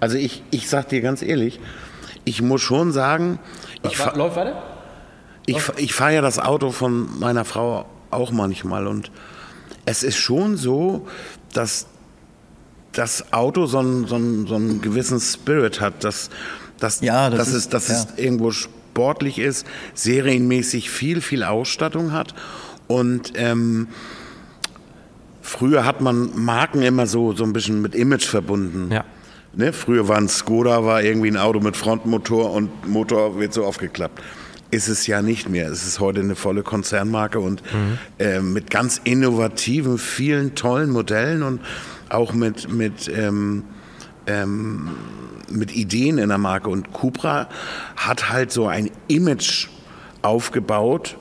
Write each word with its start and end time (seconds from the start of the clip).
Also 0.00 0.18
ich, 0.18 0.42
ich 0.50 0.68
sag 0.68 0.90
dir 0.90 1.00
ganz 1.00 1.22
ehrlich, 1.22 1.60
ich 2.26 2.42
muss 2.42 2.60
schon 2.60 2.92
sagen, 2.92 3.38
ich, 3.82 3.96
fa 3.96 4.14
Läuft 4.14 4.36
weiter? 4.36 4.62
ich, 5.46 5.62
ich 5.78 5.94
fahre 5.94 6.14
ja 6.14 6.20
das 6.20 6.38
Auto 6.38 6.72
von 6.72 7.18
meiner 7.18 7.46
Frau 7.46 7.86
auch 8.10 8.32
manchmal 8.32 8.86
und 8.86 9.10
es 9.86 10.02
ist 10.02 10.18
schon 10.18 10.58
so, 10.58 11.08
dass 11.54 11.86
das 12.92 13.32
Auto 13.32 13.64
so 13.64 13.78
einen, 13.78 14.06
so 14.06 14.16
einen, 14.16 14.46
so 14.46 14.56
einen 14.56 14.82
gewissen 14.82 15.20
Spirit 15.20 15.80
hat, 15.80 16.04
dass, 16.04 16.28
dass, 16.78 17.00
ja, 17.00 17.30
das, 17.30 17.38
dass, 17.38 17.48
ist, 17.48 17.54
es, 17.54 17.68
dass 17.70 17.88
ja. 17.88 17.94
es 17.94 18.18
irgendwo 18.18 18.52
sportlich 18.92 19.38
ist, 19.38 19.66
serienmäßig 19.94 20.90
viel, 20.90 21.22
viel 21.22 21.44
Ausstattung 21.44 22.12
hat. 22.12 22.34
Und 22.88 23.32
ähm, 23.36 23.88
früher 25.40 25.86
hat 25.86 26.02
man 26.02 26.30
Marken 26.44 26.82
immer 26.82 27.06
so, 27.06 27.32
so 27.32 27.44
ein 27.44 27.54
bisschen 27.54 27.80
mit 27.80 27.94
Image 27.94 28.26
verbunden. 28.26 28.92
Ja. 28.92 29.04
Ne? 29.54 29.72
Früher 29.72 30.08
war 30.08 30.18
ein 30.18 30.28
Skoda, 30.28 30.84
war 30.84 31.02
irgendwie 31.02 31.28
ein 31.28 31.38
Auto 31.38 31.60
mit 31.60 31.74
Frontmotor 31.74 32.52
und 32.52 32.86
Motor 32.86 33.38
wird 33.38 33.54
so 33.54 33.64
aufgeklappt. 33.64 34.22
Ist 34.70 34.88
es 34.88 35.06
ja 35.06 35.22
nicht 35.22 35.48
mehr. 35.48 35.70
Es 35.70 35.86
ist 35.86 36.00
heute 36.00 36.20
eine 36.20 36.34
volle 36.34 36.62
Konzernmarke 36.62 37.40
und 37.40 37.62
mhm. 37.72 37.98
äh, 38.18 38.40
mit 38.40 38.70
ganz 38.70 39.00
innovativen, 39.04 39.96
vielen 39.96 40.54
tollen 40.54 40.90
Modellen 40.90 41.42
und 41.42 41.60
auch 42.10 42.34
mit, 42.34 42.70
mit 42.70 43.10
ähm, 43.14 43.64
ähm, 44.26 44.90
mit 45.52 45.74
Ideen 45.74 46.18
in 46.18 46.28
der 46.28 46.38
Marke. 46.38 46.70
Und 46.70 46.92
Cupra 46.92 47.48
hat 47.96 48.30
halt 48.30 48.52
so 48.52 48.66
ein 48.66 48.90
Image 49.08 49.68
aufgebaut. 50.22 51.16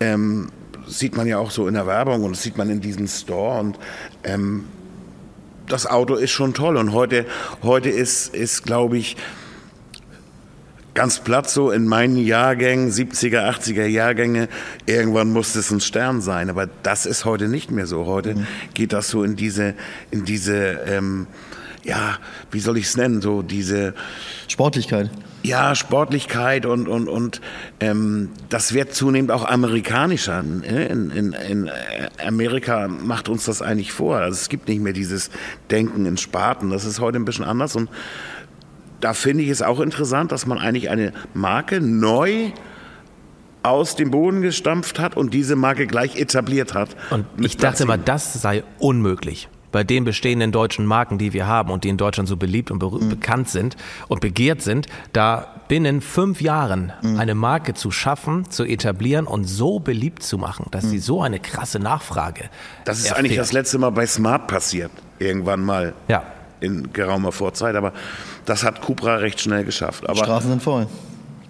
Ähm, 0.00 0.50
sieht 0.86 1.16
man 1.16 1.26
ja 1.26 1.38
auch 1.38 1.50
so 1.50 1.68
in 1.68 1.74
der 1.74 1.86
Werbung 1.86 2.24
und 2.24 2.32
das 2.32 2.42
sieht 2.42 2.56
man 2.56 2.70
in 2.70 2.80
diesem 2.80 3.08
Store. 3.08 3.60
Und 3.60 3.78
ähm, 4.24 4.64
das 5.68 5.86
Auto 5.86 6.14
ist 6.14 6.30
schon 6.30 6.54
toll. 6.54 6.76
Und 6.76 6.92
heute, 6.92 7.26
heute 7.62 7.90
ist, 7.90 8.34
ist 8.34 8.64
glaube 8.64 8.98
ich, 8.98 9.16
ganz 10.98 11.20
platt 11.20 11.48
so 11.48 11.70
in 11.70 11.86
meinen 11.86 12.16
Jahrgängen, 12.16 12.90
70er, 12.90 13.48
80er 13.48 13.86
Jahrgänge, 13.86 14.48
irgendwann 14.84 15.32
muss 15.32 15.54
es 15.54 15.70
ein 15.70 15.80
Stern 15.80 16.20
sein. 16.20 16.50
Aber 16.50 16.68
das 16.82 17.06
ist 17.06 17.24
heute 17.24 17.46
nicht 17.46 17.70
mehr 17.70 17.86
so. 17.86 18.06
Heute 18.06 18.34
mhm. 18.34 18.46
geht 18.74 18.92
das 18.92 19.08
so 19.08 19.22
in 19.22 19.36
diese, 19.36 19.74
in 20.10 20.24
diese 20.24 20.56
ähm, 20.86 21.28
ja, 21.84 22.18
wie 22.50 22.60
soll 22.60 22.78
ich 22.78 22.86
es 22.86 22.96
nennen, 22.96 23.20
so 23.20 23.42
diese 23.42 23.94
Sportlichkeit. 24.48 25.10
Ja, 25.42 25.74
Sportlichkeit 25.74 26.66
und, 26.66 26.88
und, 26.88 27.08
und 27.08 27.40
ähm, 27.80 28.30
das 28.48 28.74
wird 28.74 28.92
zunehmend 28.92 29.30
auch 29.30 29.44
amerikanischer. 29.44 30.42
Ne? 30.42 30.86
In, 30.86 31.10
in, 31.10 31.32
in 31.32 31.70
Amerika 32.24 32.88
macht 32.88 33.28
uns 33.28 33.44
das 33.44 33.62
eigentlich 33.62 33.92
vor. 33.92 34.16
Also 34.16 34.36
es 34.36 34.48
gibt 34.48 34.68
nicht 34.68 34.80
mehr 34.80 34.92
dieses 34.92 35.30
Denken 35.70 36.06
in 36.06 36.16
Sparten. 36.16 36.70
Das 36.70 36.84
ist 36.84 37.00
heute 37.00 37.18
ein 37.18 37.24
bisschen 37.24 37.44
anders. 37.44 37.76
Und 37.76 37.88
da 39.00 39.14
finde 39.14 39.44
ich 39.44 39.50
es 39.50 39.62
auch 39.62 39.80
interessant, 39.80 40.32
dass 40.32 40.44
man 40.44 40.58
eigentlich 40.58 40.90
eine 40.90 41.12
Marke 41.34 41.80
neu 41.80 42.50
aus 43.62 43.94
dem 43.96 44.10
Boden 44.10 44.42
gestampft 44.42 44.98
hat 44.98 45.16
und 45.16 45.32
diese 45.34 45.54
Marke 45.54 45.86
gleich 45.86 46.16
etabliert 46.16 46.74
hat. 46.74 46.96
Und 47.10 47.26
ich 47.40 47.56
dachte 47.56 47.84
immer, 47.84 47.98
das 47.98 48.34
sei 48.34 48.64
unmöglich 48.78 49.48
bei 49.72 49.84
den 49.84 50.04
bestehenden 50.04 50.52
deutschen 50.52 50.86
Marken, 50.86 51.18
die 51.18 51.32
wir 51.32 51.46
haben 51.46 51.70
und 51.70 51.84
die 51.84 51.88
in 51.88 51.96
Deutschland 51.96 52.28
so 52.28 52.36
beliebt 52.36 52.70
und 52.70 52.82
mhm. 52.82 53.08
bekannt 53.08 53.48
sind 53.48 53.76
und 54.08 54.20
begehrt 54.20 54.62
sind, 54.62 54.86
da 55.12 55.54
binnen 55.68 56.00
fünf 56.00 56.40
Jahren 56.40 56.92
mhm. 57.02 57.18
eine 57.18 57.34
Marke 57.34 57.74
zu 57.74 57.90
schaffen, 57.90 58.50
zu 58.50 58.64
etablieren 58.64 59.26
und 59.26 59.44
so 59.44 59.78
beliebt 59.78 60.22
zu 60.22 60.38
machen, 60.38 60.66
dass 60.70 60.84
mhm. 60.84 60.88
sie 60.90 60.98
so 60.98 61.22
eine 61.22 61.38
krasse 61.38 61.78
Nachfrage. 61.78 62.48
Das 62.84 62.98
ist 62.98 63.06
erfährt. 63.06 63.18
eigentlich 63.18 63.36
das 63.36 63.52
letzte 63.52 63.78
Mal 63.78 63.90
bei 63.90 64.06
Smart 64.06 64.46
passiert, 64.46 64.90
irgendwann 65.18 65.60
mal. 65.64 65.94
Ja. 66.08 66.24
In 66.60 66.92
geraumer 66.92 67.30
Vorzeit, 67.30 67.76
aber 67.76 67.92
das 68.44 68.64
hat 68.64 68.82
Cupra 68.82 69.16
recht 69.16 69.40
schnell 69.40 69.64
geschafft. 69.64 70.08
Aber 70.08 70.18
Straßen 70.18 70.50
sind 70.50 70.62
voll. 70.62 70.88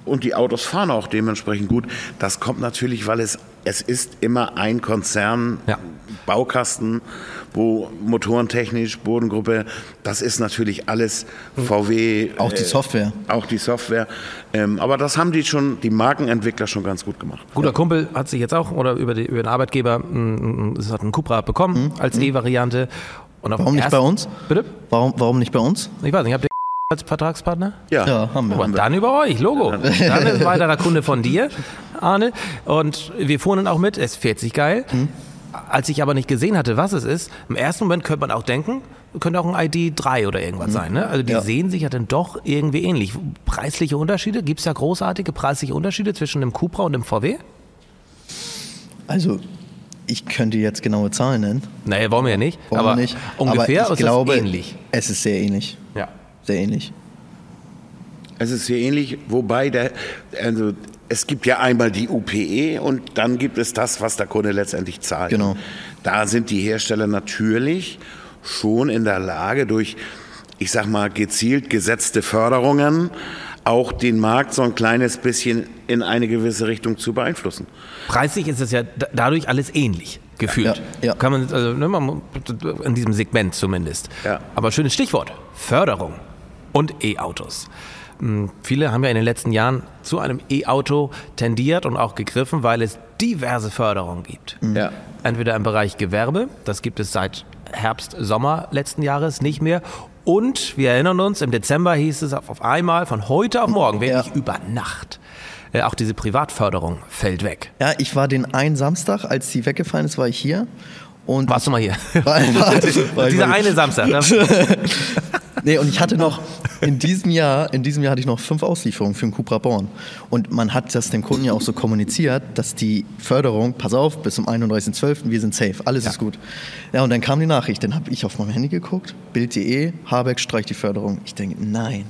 Und 0.05 0.25
die 0.25 0.35
Autos 0.35 0.65
fahren 0.65 0.91
auch 0.91 1.07
dementsprechend 1.07 1.69
gut. 1.69 1.87
Das 2.19 2.41
kommt 2.41 2.61
natürlich, 2.61 3.07
weil 3.07 3.21
es, 3.21 3.39
es 3.69 3.83
ist 3.83 4.19
immer 4.21 4.57
ein 4.57 4.81
Konzern, 4.81 5.59
ja. 5.67 5.79
Baukasten 6.25 7.03
wo 7.55 7.91
motorentechnisch, 8.01 8.99
Bodengruppe, 9.01 9.65
das 10.03 10.23
ist 10.23 10.39
natürlich 10.39 10.89
alles 10.89 11.27
VW. 11.57 12.31
Auch 12.39 12.53
die 12.53 12.63
äh, 12.63 12.65
Software. 12.65 13.13
Äh, 13.29 13.33
auch 13.33 13.47
die 13.47 13.59
Software. 13.59 14.07
Ähm, 14.53 14.79
aber 14.79 14.97
das 14.97 15.19
haben 15.19 15.33
die 15.33 15.43
schon, 15.43 15.81
die 15.81 15.91
Markenentwickler 15.91 16.67
schon 16.67 16.85
ganz 16.85 17.05
gut 17.05 17.19
gemacht. 17.19 17.41
Guter 17.55 17.69
ja. 17.69 17.73
Kumpel 17.73 18.09
hat 18.15 18.29
sich 18.29 18.41
jetzt 18.41 18.55
auch 18.55 18.71
oder 18.71 18.93
über, 18.93 19.15
die, 19.15 19.27
über 19.27 19.43
den 19.43 19.49
Arbeitgeber 19.49 20.03
es 20.79 20.93
hat 20.93 21.01
einen 21.01 21.13
Cupra 21.13 21.41
bekommen 21.41 21.93
mhm. 21.95 22.01
als 22.01 22.17
mhm. 22.17 22.23
E-Variante. 22.23 22.89
warum 23.43 23.75
nicht 23.75 23.91
bei 23.91 23.99
uns? 23.99 24.29
Bitte? 24.49 24.65
Warum, 24.91 25.15
warum 25.17 25.39
nicht 25.39 25.53
bei 25.53 25.61
uns? 25.61 25.91
Ich 26.03 26.13
weiß 26.13 26.25
nicht, 26.25 26.35
habt 26.35 26.45
ihr 26.45 26.48
als 26.91 27.03
Vertragspartner? 27.03 27.75
Ja, 27.91 28.07
ja 28.07 28.31
haben 28.33 28.49
wir. 28.49 28.59
Und 28.61 28.79
dann 28.79 28.95
über 28.95 29.21
euch, 29.21 29.41
Logo. 29.41 29.73
Dann 29.73 29.83
ist 29.83 30.01
ein 30.01 30.45
weiterer 30.47 30.79
Kunde 30.79 31.03
von 31.03 31.21
dir, 31.21 31.51
Arne. 32.01 32.33
Und 32.65 33.13
wir 33.19 33.39
fuhren 33.39 33.59
dann 33.59 33.67
auch 33.67 33.77
mit. 33.77 33.99
Es 33.99 34.17
fährt 34.17 34.39
sich 34.39 34.55
geil. 34.55 34.87
Mhm. 34.91 35.09
Als 35.69 35.91
ich 35.91 36.01
aber 36.01 36.15
nicht 36.15 36.29
gesehen 36.29 36.57
hatte, 36.57 36.79
was 36.79 36.95
es 36.95 37.05
ist, 37.05 37.31
im 37.51 37.57
ersten 37.57 37.85
Moment 37.85 38.05
könnte 38.05 38.21
man 38.21 38.31
auch 38.31 38.43
denken, 38.43 38.81
könnte 39.21 39.39
auch 39.39 39.55
ein 39.55 39.71
ID 39.71 39.93
3 39.97 40.29
oder 40.29 40.41
irgendwas 40.41 40.69
mhm. 40.69 40.73
sein. 40.73 40.93
Ne? 40.95 41.07
Also 41.07 41.23
die 41.23 41.33
ja. 41.35 41.43
sehen 41.43 41.69
sich 41.69 41.83
ja 41.83 41.91
dann 41.91 42.09
doch 42.09 42.41
irgendwie 42.45 42.85
ähnlich. 42.85 43.13
Preisliche 43.45 43.99
Unterschiede? 43.99 44.43
Gibt 44.43 44.61
es 44.61 44.65
da 44.65 44.73
großartige 44.73 45.33
preisliche 45.33 45.75
Unterschiede 45.75 46.15
zwischen 46.15 46.41
dem 46.41 46.55
Cupra 46.55 46.85
und 46.85 46.95
dem 46.95 47.05
VW? 47.05 47.37
Also 49.09 49.41
Ich 50.07 50.25
könnte 50.25 50.57
jetzt 50.57 50.83
genaue 50.83 51.11
Zahlen 51.11 51.43
nennen. 51.43 51.63
Naja, 51.85 52.11
wollen 52.11 52.25
wir 52.25 52.31
ja 52.31 52.39
nicht. 52.39 52.59
Wollen 52.71 52.81
aber 52.81 52.93
wir 52.93 53.03
nicht. 53.03 53.15
ungefähr 53.37 53.83
aber 53.85 53.93
ich 53.93 54.01
ist 54.01 54.07
glaube, 54.07 54.33
es 54.33 54.39
ähnlich. 54.39 54.75
Es 54.91 55.11
ist 55.11 55.23
sehr 55.23 55.39
ähnlich. 55.39 55.77
Ja. 55.95 56.09
Sehr 56.49 56.57
ähnlich. 56.57 56.95
Es 58.39 58.51
ist 58.51 58.65
sehr 58.65 58.79
ähnlich, 58.79 59.19
wobei 59.29 59.69
der, 59.69 59.91
also 60.43 60.73
es 61.11 61.27
gibt 61.27 61.45
ja 61.45 61.59
einmal 61.59 61.91
die 61.91 62.09
UPE 62.09 62.81
und 62.81 63.19
dann 63.19 63.37
gibt 63.37 63.59
es 63.59 63.75
das, 63.75 64.01
was 64.01 64.17
der 64.17 64.27
Kunde 64.27 64.53
letztendlich 64.53 65.01
zahlt. 65.01 65.29
Genau. 65.29 65.57
Da 66.03 66.27
sind 66.27 66.49
die 66.49 66.61
Hersteller 66.61 67.07
natürlich 67.07 67.99
schon 68.43 68.89
in 68.89 69.05
der 69.05 69.19
Lage, 69.19 69.67
durch, 69.67 69.99
ich 70.59 70.71
sag 70.71 70.87
mal, 70.87 71.11
gezielt 71.11 71.69
gesetzte 71.69 72.23
Förderungen 72.23 73.11
auch 73.65 73.93
den 73.93 74.19
Markt 74.19 74.55
so 74.55 74.63
ein 74.63 74.75
kleines 74.75 75.19
bisschen 75.19 75.67
in 75.87 76.03
eine 76.03 76.29
gewisse 76.29 76.67
Richtung 76.67 76.97
zu 76.97 77.13
beeinflussen. 77.13 77.67
Preislich 78.07 78.49
ist 78.49 78.61
es 78.61 78.71
ja 78.73 78.85
da- 78.85 79.09
dadurch 79.13 79.51
alles 79.51 79.75
ähnlich 79.75 80.19
gefühlt. 80.39 80.81
Ja, 81.03 81.09
ja. 81.09 81.15
Kann 81.15 81.33
man, 81.33 81.53
also, 81.53 81.75
ne, 81.75 81.89
man, 81.89 82.23
in 82.85 82.95
diesem 82.95 83.13
Segment 83.13 83.55
zumindest. 83.55 84.09
Ja. 84.25 84.41
Aber 84.55 84.73
schönes 84.73 84.95
Stichwort: 84.95 85.31
Förderung 85.55 86.15
und 86.79 87.03
E-Autos. 87.05 87.67
Hm, 88.21 88.51
Viele 88.63 88.93
haben 88.93 89.03
ja 89.05 89.11
in 89.11 89.17
den 89.17 89.25
letzten 89.25 89.53
Jahren 89.53 89.83
zu 90.03 90.19
einem 90.21 90.41
E-Auto 90.49 91.11
tendiert 91.37 91.87
und 91.87 91.97
auch 91.97 92.15
gegriffen, 92.15 92.63
weil 92.63 92.83
es 92.83 92.99
diverse 93.21 93.71
Förderungen 93.71 94.23
gibt. 94.23 94.59
Ja. 94.63 94.91
Entweder 95.25 95.55
im 95.57 95.65
Bereich 95.65 95.97
Gewerbe, 95.97 96.49
das 96.65 96.83
gibt 96.83 97.01
es 97.01 97.13
seit 97.13 97.45
Herbst, 97.73 98.15
Sommer 98.19 98.69
letzten 98.71 99.03
Jahres 99.03 99.43
nicht 99.43 99.61
mehr. 99.61 99.83
Und 100.25 100.77
wir 100.77 100.91
erinnern 100.93 101.19
uns, 101.21 101.41
im 101.43 101.51
Dezember 101.51 101.95
hieß 101.95 102.23
es 102.23 102.33
auf 102.35 102.63
einmal 102.63 103.07
von 103.07 103.29
heute 103.29 103.63
auf 103.63 103.71
morgen, 103.71 104.01
wirklich 104.01 104.27
Ja. 104.27 104.33
über 104.35 104.57
Nacht. 104.69 105.19
Äh, 105.73 105.83
auch 105.83 105.95
diese 105.95 106.15
Privatförderung 106.15 106.99
fällt 107.09 107.43
weg. 107.45 107.73
Ja, 107.81 107.93
ich 107.99 108.15
war 108.17 108.27
den 108.29 108.55
einen 108.55 108.77
Samstag, 108.77 109.25
als 109.25 109.51
die 109.51 109.67
weggefallen 109.67 110.07
ist, 110.07 110.17
war 110.17 110.29
ich 110.29 110.39
hier. 110.39 110.67
Und 111.29 111.51
Warst 111.51 111.67
du 111.67 111.71
mal 111.71 111.79
hier? 111.79 111.93
War, 112.25 112.41
war, 112.55 113.17
war, 113.17 113.29
Dieser 113.29 113.51
eine 113.51 113.75
Samstag. 113.75 114.09
Ne? 114.09 114.21
Nee, 115.65 115.77
und 115.77 115.89
ich 115.89 116.01
hatte 116.01 116.17
noch 116.17 116.41
in 116.81 117.01
diesem 117.01 117.33
Jahr, 117.33 117.75
in 117.75 117.83
diesem 117.83 118.05
Jahr 118.05 118.13
hatte 118.13 118.21
ich 118.21 118.27
noch 118.27 118.39
fünf 118.39 118.63
Auslieferungen 118.63 119.17
für 119.17 119.27
den 119.27 119.33
Cupra 119.33 119.59
Born. 119.59 119.89
Und 120.31 120.53
man 120.53 120.73
hat 120.73 120.95
das 120.95 121.11
dem 121.11 121.23
Kunden 121.23 121.45
ja 121.45 121.53
auch 121.53 121.61
so 121.61 121.73
kommuniziert, 121.73 122.43
dass 122.55 122.77
die 122.77 123.05
Förderung, 123.19 123.75
pass 123.75 123.93
auf, 123.93 124.23
bis 124.23 124.37
zum 124.37 124.49
31.12. 124.49 125.23
wir 125.25 125.41
sind 125.41 125.57
safe, 125.57 125.75
alles 125.85 126.07
ist 126.07 126.19
gut. 126.19 126.39
Ja, 126.93 127.03
und 127.03 127.11
dann 127.11 127.21
kam 127.21 127.41
die 127.41 127.47
Nachricht, 127.47 127.83
dann 127.83 127.97
habe 127.97 128.09
ich 128.11 128.25
auf 128.25 128.39
meinem 128.39 128.51
Handy 128.51 128.69
geguckt, 128.69 129.17
Bild.de, 129.33 129.93
Habeck 130.07 130.39
streicht 130.39 130.71
die 130.71 130.75
Förderung. 130.75 131.21
Ich 131.27 131.35
denke, 131.35 131.57
nein. 131.61 132.05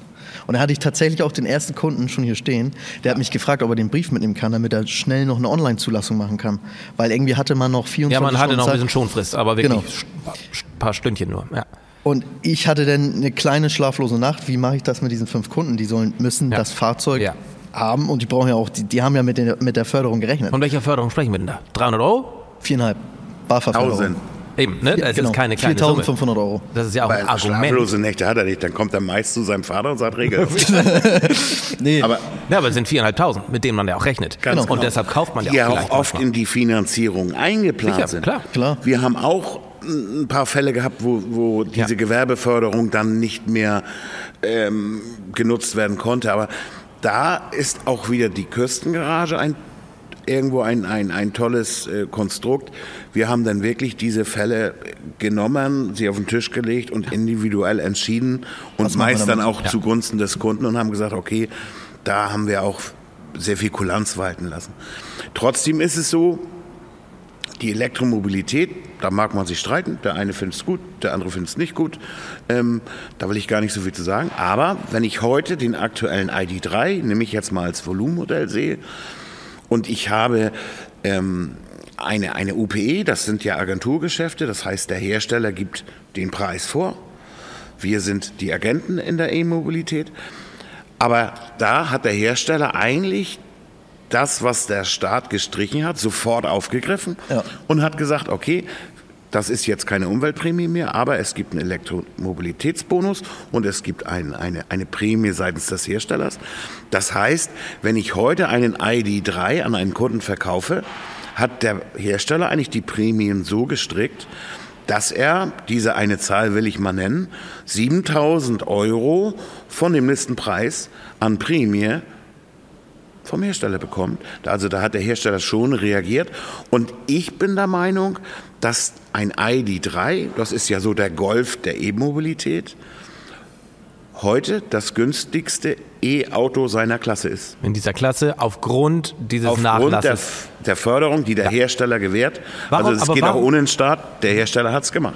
Und 0.46 0.54
da 0.54 0.60
hatte 0.60 0.72
ich 0.72 0.78
tatsächlich 0.78 1.22
auch 1.22 1.32
den 1.32 1.46
ersten 1.46 1.74
Kunden 1.74 2.08
schon 2.08 2.24
hier 2.24 2.34
stehen, 2.34 2.72
der 3.04 3.10
hat 3.12 3.18
mich 3.18 3.30
gefragt, 3.30 3.62
ob 3.62 3.70
er 3.70 3.76
den 3.76 3.88
Brief 3.90 4.10
mitnehmen 4.12 4.34
kann, 4.34 4.52
damit 4.52 4.72
er 4.72 4.86
schnell 4.86 5.26
noch 5.26 5.38
eine 5.38 5.48
Online-Zulassung 5.48 6.16
machen 6.16 6.36
kann. 6.36 6.58
Weil 6.96 7.12
irgendwie 7.12 7.36
hatte 7.36 7.54
man 7.54 7.70
noch 7.72 7.86
24 7.86 8.12
Ja, 8.12 8.20
man 8.20 8.38
hatte 8.38 8.52
Stunden 8.52 8.58
noch 8.58 8.66
ein 8.68 8.72
bisschen 8.72 8.88
Schonfrist, 8.88 9.34
aber 9.34 9.56
wirklich 9.56 9.68
Genau. 9.72 9.84
ein 10.26 10.78
paar 10.78 10.94
Stündchen 10.94 11.30
nur. 11.30 11.46
Ja. 11.54 11.66
Und 12.04 12.24
ich 12.42 12.68
hatte 12.68 12.86
dann 12.86 13.14
eine 13.16 13.30
kleine 13.32 13.68
schlaflose 13.70 14.18
Nacht. 14.18 14.48
Wie 14.48 14.56
mache 14.56 14.76
ich 14.76 14.82
das 14.82 15.02
mit 15.02 15.12
diesen 15.12 15.26
fünf 15.26 15.50
Kunden? 15.50 15.76
Die 15.76 15.84
sollen, 15.84 16.14
müssen 16.18 16.50
Ja. 16.50 16.58
das 16.58 16.72
Fahrzeug 16.72 17.20
Ja. 17.20 17.34
haben 17.72 18.08
und 18.08 18.22
die 18.22 18.26
brauchen 18.26 18.48
ja 18.48 18.54
auch, 18.54 18.68
die, 18.70 18.84
die 18.84 19.02
haben 19.02 19.14
ja 19.16 19.22
mit 19.22 19.36
der, 19.36 19.56
mit 19.62 19.76
der 19.76 19.84
Förderung 19.84 20.20
gerechnet. 20.20 20.50
Von 20.50 20.60
welcher 20.60 20.80
Förderung 20.80 21.10
sprechen 21.10 21.32
wir 21.32 21.38
denn 21.38 21.48
da? 21.48 21.60
300 21.74 22.00
Euro? 22.00 22.32
Viereinhalb. 22.60 22.96
BAFA-Förderung. 23.48 24.16
1000. 24.58 24.60
Eben, 24.60 24.84
ne? 24.84 24.96
Das 24.96 25.16
genau. 25.16 25.30
ist 25.30 25.34
keine 25.36 25.56
kleine 25.56 25.78
Summe. 25.78 26.02
4.500 26.02 26.28
Euro. 26.36 26.60
Das 26.74 26.86
ist 26.88 26.94
ja 26.94 27.04
auch 27.04 27.10
ein 27.10 27.18
Weil 27.20 27.28
Argument. 27.28 27.66
schlaflose 27.66 27.98
Nächte 27.98 28.26
hat 28.26 28.36
er 28.36 28.44
nicht, 28.44 28.62
dann 28.62 28.74
kommt 28.74 28.92
er 28.94 29.00
meist 29.00 29.34
zu 29.34 29.42
seinem 29.42 29.64
Vater 29.64 29.90
und 29.92 29.98
sagt, 29.98 30.16
regel. 30.16 30.46
Nee, 31.80 32.02
Aber 32.02 32.18
Ja, 32.48 32.58
aber 32.58 32.68
es 32.68 32.74
sind 32.74 32.88
4.500, 32.88 33.42
mit 33.50 33.64
denen 33.64 33.76
man 33.76 33.86
ja 33.88 33.96
auch 33.96 34.04
rechnet. 34.04 34.40
Ganz 34.42 34.60
Und 34.62 34.66
genau. 34.68 34.80
deshalb 34.82 35.08
kauft 35.08 35.34
man 35.34 35.44
ja 35.44 35.50
die 35.52 35.62
auch 35.62 35.66
ja 35.66 35.70
vielleicht 35.72 35.90
auch 35.92 35.98
oft 35.98 36.14
manchmal. 36.14 36.26
in 36.28 36.32
die 36.32 36.46
Finanzierung 36.46 37.32
eingeplant 37.34 37.96
Sicher, 37.96 38.08
sind. 38.08 38.22
klar. 38.22 38.42
Klar. 38.52 38.76
Wir 38.82 39.00
haben 39.02 39.16
auch 39.16 39.60
ein 39.82 40.26
paar 40.28 40.44
Fälle 40.46 40.72
gehabt, 40.72 40.96
wo, 41.04 41.22
wo 41.28 41.64
diese 41.64 41.90
Ja. 41.92 41.96
Gewerbeförderung 41.96 42.90
dann 42.90 43.20
nicht 43.20 43.48
mehr 43.48 43.84
ähm, 44.42 45.00
genutzt 45.34 45.76
werden 45.76 45.96
konnte. 45.98 46.32
Aber 46.32 46.48
da 47.00 47.36
ist 47.52 47.80
auch 47.86 48.10
wieder 48.10 48.28
die 48.28 48.44
Küstengarage 48.44 49.38
ein 49.38 49.54
irgendwo 50.28 50.60
ein, 50.60 50.84
ein, 50.84 51.10
ein 51.10 51.32
tolles 51.32 51.86
äh, 51.86 52.06
Konstrukt. 52.10 52.70
Wir 53.12 53.28
haben 53.28 53.44
dann 53.44 53.62
wirklich 53.62 53.96
diese 53.96 54.24
Fälle 54.24 54.74
genommen, 55.18 55.94
sie 55.94 56.08
auf 56.08 56.16
den 56.16 56.26
Tisch 56.26 56.50
gelegt 56.50 56.90
und 56.90 57.12
individuell 57.12 57.80
entschieden 57.80 58.46
und 58.76 58.84
Was 58.86 58.96
meist 58.96 59.28
dann 59.28 59.40
auch 59.40 59.62
Ja. 59.62 59.68
zugunsten 59.68 60.18
des 60.18 60.38
Kunden 60.38 60.66
und 60.66 60.76
haben 60.76 60.90
gesagt, 60.90 61.12
okay, 61.12 61.48
da 62.04 62.30
haben 62.32 62.46
wir 62.46 62.62
auch 62.62 62.80
sehr 63.36 63.56
viel 63.56 63.70
Kulanz 63.70 64.16
walten 64.16 64.46
lassen. 64.46 64.72
Trotzdem 65.34 65.80
ist 65.80 65.96
es 65.96 66.10
so, 66.10 66.38
die 67.60 67.72
Elektromobilität, 67.72 68.70
da 69.00 69.10
mag 69.10 69.34
man 69.34 69.44
sich 69.46 69.58
streiten. 69.58 69.98
Der 70.04 70.14
eine 70.14 70.32
findet 70.32 70.56
es 70.56 70.64
gut, 70.64 70.78
der 71.02 71.12
andere 71.12 71.30
findet 71.30 71.50
es 71.50 71.56
nicht 71.56 71.74
gut. 71.74 71.98
Ähm, 72.48 72.80
da 73.18 73.28
will 73.28 73.36
ich 73.36 73.48
gar 73.48 73.60
nicht 73.60 73.72
so 73.72 73.80
viel 73.80 73.92
zu 73.92 74.02
sagen. 74.04 74.30
Aber 74.36 74.76
wenn 74.92 75.02
ich 75.02 75.22
heute 75.22 75.56
den 75.56 75.74
aktuellen 75.74 76.30
ID3, 76.30 77.02
nehme 77.02 77.24
ich 77.24 77.32
jetzt 77.32 77.50
mal 77.50 77.64
als 77.64 77.84
Volumenmodell 77.86 78.48
sehe, 78.48 78.78
und 79.68 79.88
ich 79.88 80.08
habe 80.10 80.52
ähm, 81.04 81.56
eine, 81.96 82.34
eine 82.34 82.54
UPE, 82.54 83.04
das 83.04 83.24
sind 83.24 83.44
ja 83.44 83.56
Agenturgeschäfte, 83.56 84.46
das 84.46 84.64
heißt, 84.64 84.90
der 84.90 84.98
Hersteller 84.98 85.52
gibt 85.52 85.84
den 86.16 86.30
Preis 86.30 86.66
vor. 86.66 86.96
Wir 87.80 88.00
sind 88.00 88.40
die 88.40 88.52
Agenten 88.52 88.98
in 88.98 89.18
der 89.18 89.32
E-Mobilität. 89.32 90.10
Aber 90.98 91.34
da 91.58 91.90
hat 91.90 92.04
der 92.04 92.12
Hersteller 92.12 92.74
eigentlich 92.74 93.38
das, 94.08 94.42
was 94.42 94.66
der 94.66 94.84
Staat 94.84 95.30
gestrichen 95.30 95.84
hat, 95.84 95.98
sofort 95.98 96.46
aufgegriffen 96.46 97.16
Ja. 97.28 97.44
und 97.68 97.82
hat 97.82 97.96
gesagt, 97.98 98.28
okay, 98.28 98.64
das 99.30 99.50
ist 99.50 99.66
jetzt 99.66 99.86
keine 99.86 100.08
Umweltprämie 100.08 100.68
mehr, 100.68 100.94
aber 100.94 101.18
es 101.18 101.34
gibt 101.34 101.52
einen 101.52 101.60
Elektromobilitätsbonus 101.60 103.22
und 103.52 103.66
es 103.66 103.82
gibt 103.82 104.06
ein, 104.06 104.34
eine, 104.34 104.64
eine 104.70 104.86
Prämie 104.86 105.32
seitens 105.32 105.66
des 105.66 105.86
Herstellers. 105.86 106.38
Das 106.90 107.14
heißt, 107.14 107.50
wenn 107.82 107.96
ich 107.96 108.14
heute 108.14 108.48
einen 108.48 108.76
ID3 108.76 109.62
an 109.62 109.74
einen 109.74 109.94
Kunden 109.94 110.20
verkaufe, 110.20 110.82
hat 111.34 111.62
der 111.62 111.82
Hersteller 111.96 112.48
eigentlich 112.48 112.70
die 112.70 112.80
Prämien 112.80 113.44
so 113.44 113.66
gestrickt, 113.66 114.26
dass 114.86 115.12
er, 115.12 115.52
diese 115.68 115.94
eine 115.94 116.18
Zahl 116.18 116.54
will 116.54 116.66
ich 116.66 116.78
mal 116.78 116.94
nennen, 116.94 117.28
7000 117.66 118.66
Euro 118.66 119.34
von 119.68 119.92
dem 119.92 120.08
Listenpreis 120.08 120.88
an 121.20 121.38
Prämie 121.38 122.00
vom 123.28 123.42
Hersteller 123.42 123.78
bekommt. 123.78 124.20
Also 124.46 124.68
da 124.68 124.82
hat 124.82 124.94
der 124.94 125.00
Hersteller 125.00 125.38
schon 125.38 125.72
reagiert. 125.72 126.28
Und 126.70 126.92
ich 127.06 127.38
bin 127.38 127.54
der 127.56 127.66
Meinung, 127.66 128.18
dass 128.60 128.92
ein 129.12 129.32
ID3, 129.32 130.28
das 130.36 130.50
ist 130.52 130.68
ja 130.68 130.80
so 130.80 130.94
der 130.94 131.10
Golf 131.10 131.56
der 131.58 131.80
E-Mobilität, 131.80 132.76
heute 134.22 134.62
das 134.70 134.94
günstigste 134.94 135.76
E-Auto 136.02 136.66
seiner 136.68 136.98
Klasse 136.98 137.28
ist. 137.28 137.56
In 137.62 137.72
dieser 137.74 137.92
Klasse 137.92 138.34
aufgrund 138.38 139.14
dieses 139.18 139.48
Aufgrund 139.48 139.64
der, 139.64 139.88
Nachlasses. 139.90 140.48
der 140.66 140.76
Förderung, 140.76 141.24
die 141.24 141.34
der 141.34 141.48
Hersteller 141.50 141.98
gewährt. 141.98 142.40
Warum- 142.70 142.86
also 142.86 143.02
es 143.02 143.08
geht 143.14 143.22
warum- 143.22 143.40
auch 143.42 143.44
ohne 143.46 143.56
den 143.58 143.66
Staat. 143.66 144.22
Der 144.22 144.32
Hersteller 144.34 144.72
hat 144.72 144.84
es 144.84 144.92
gemacht. 144.92 145.14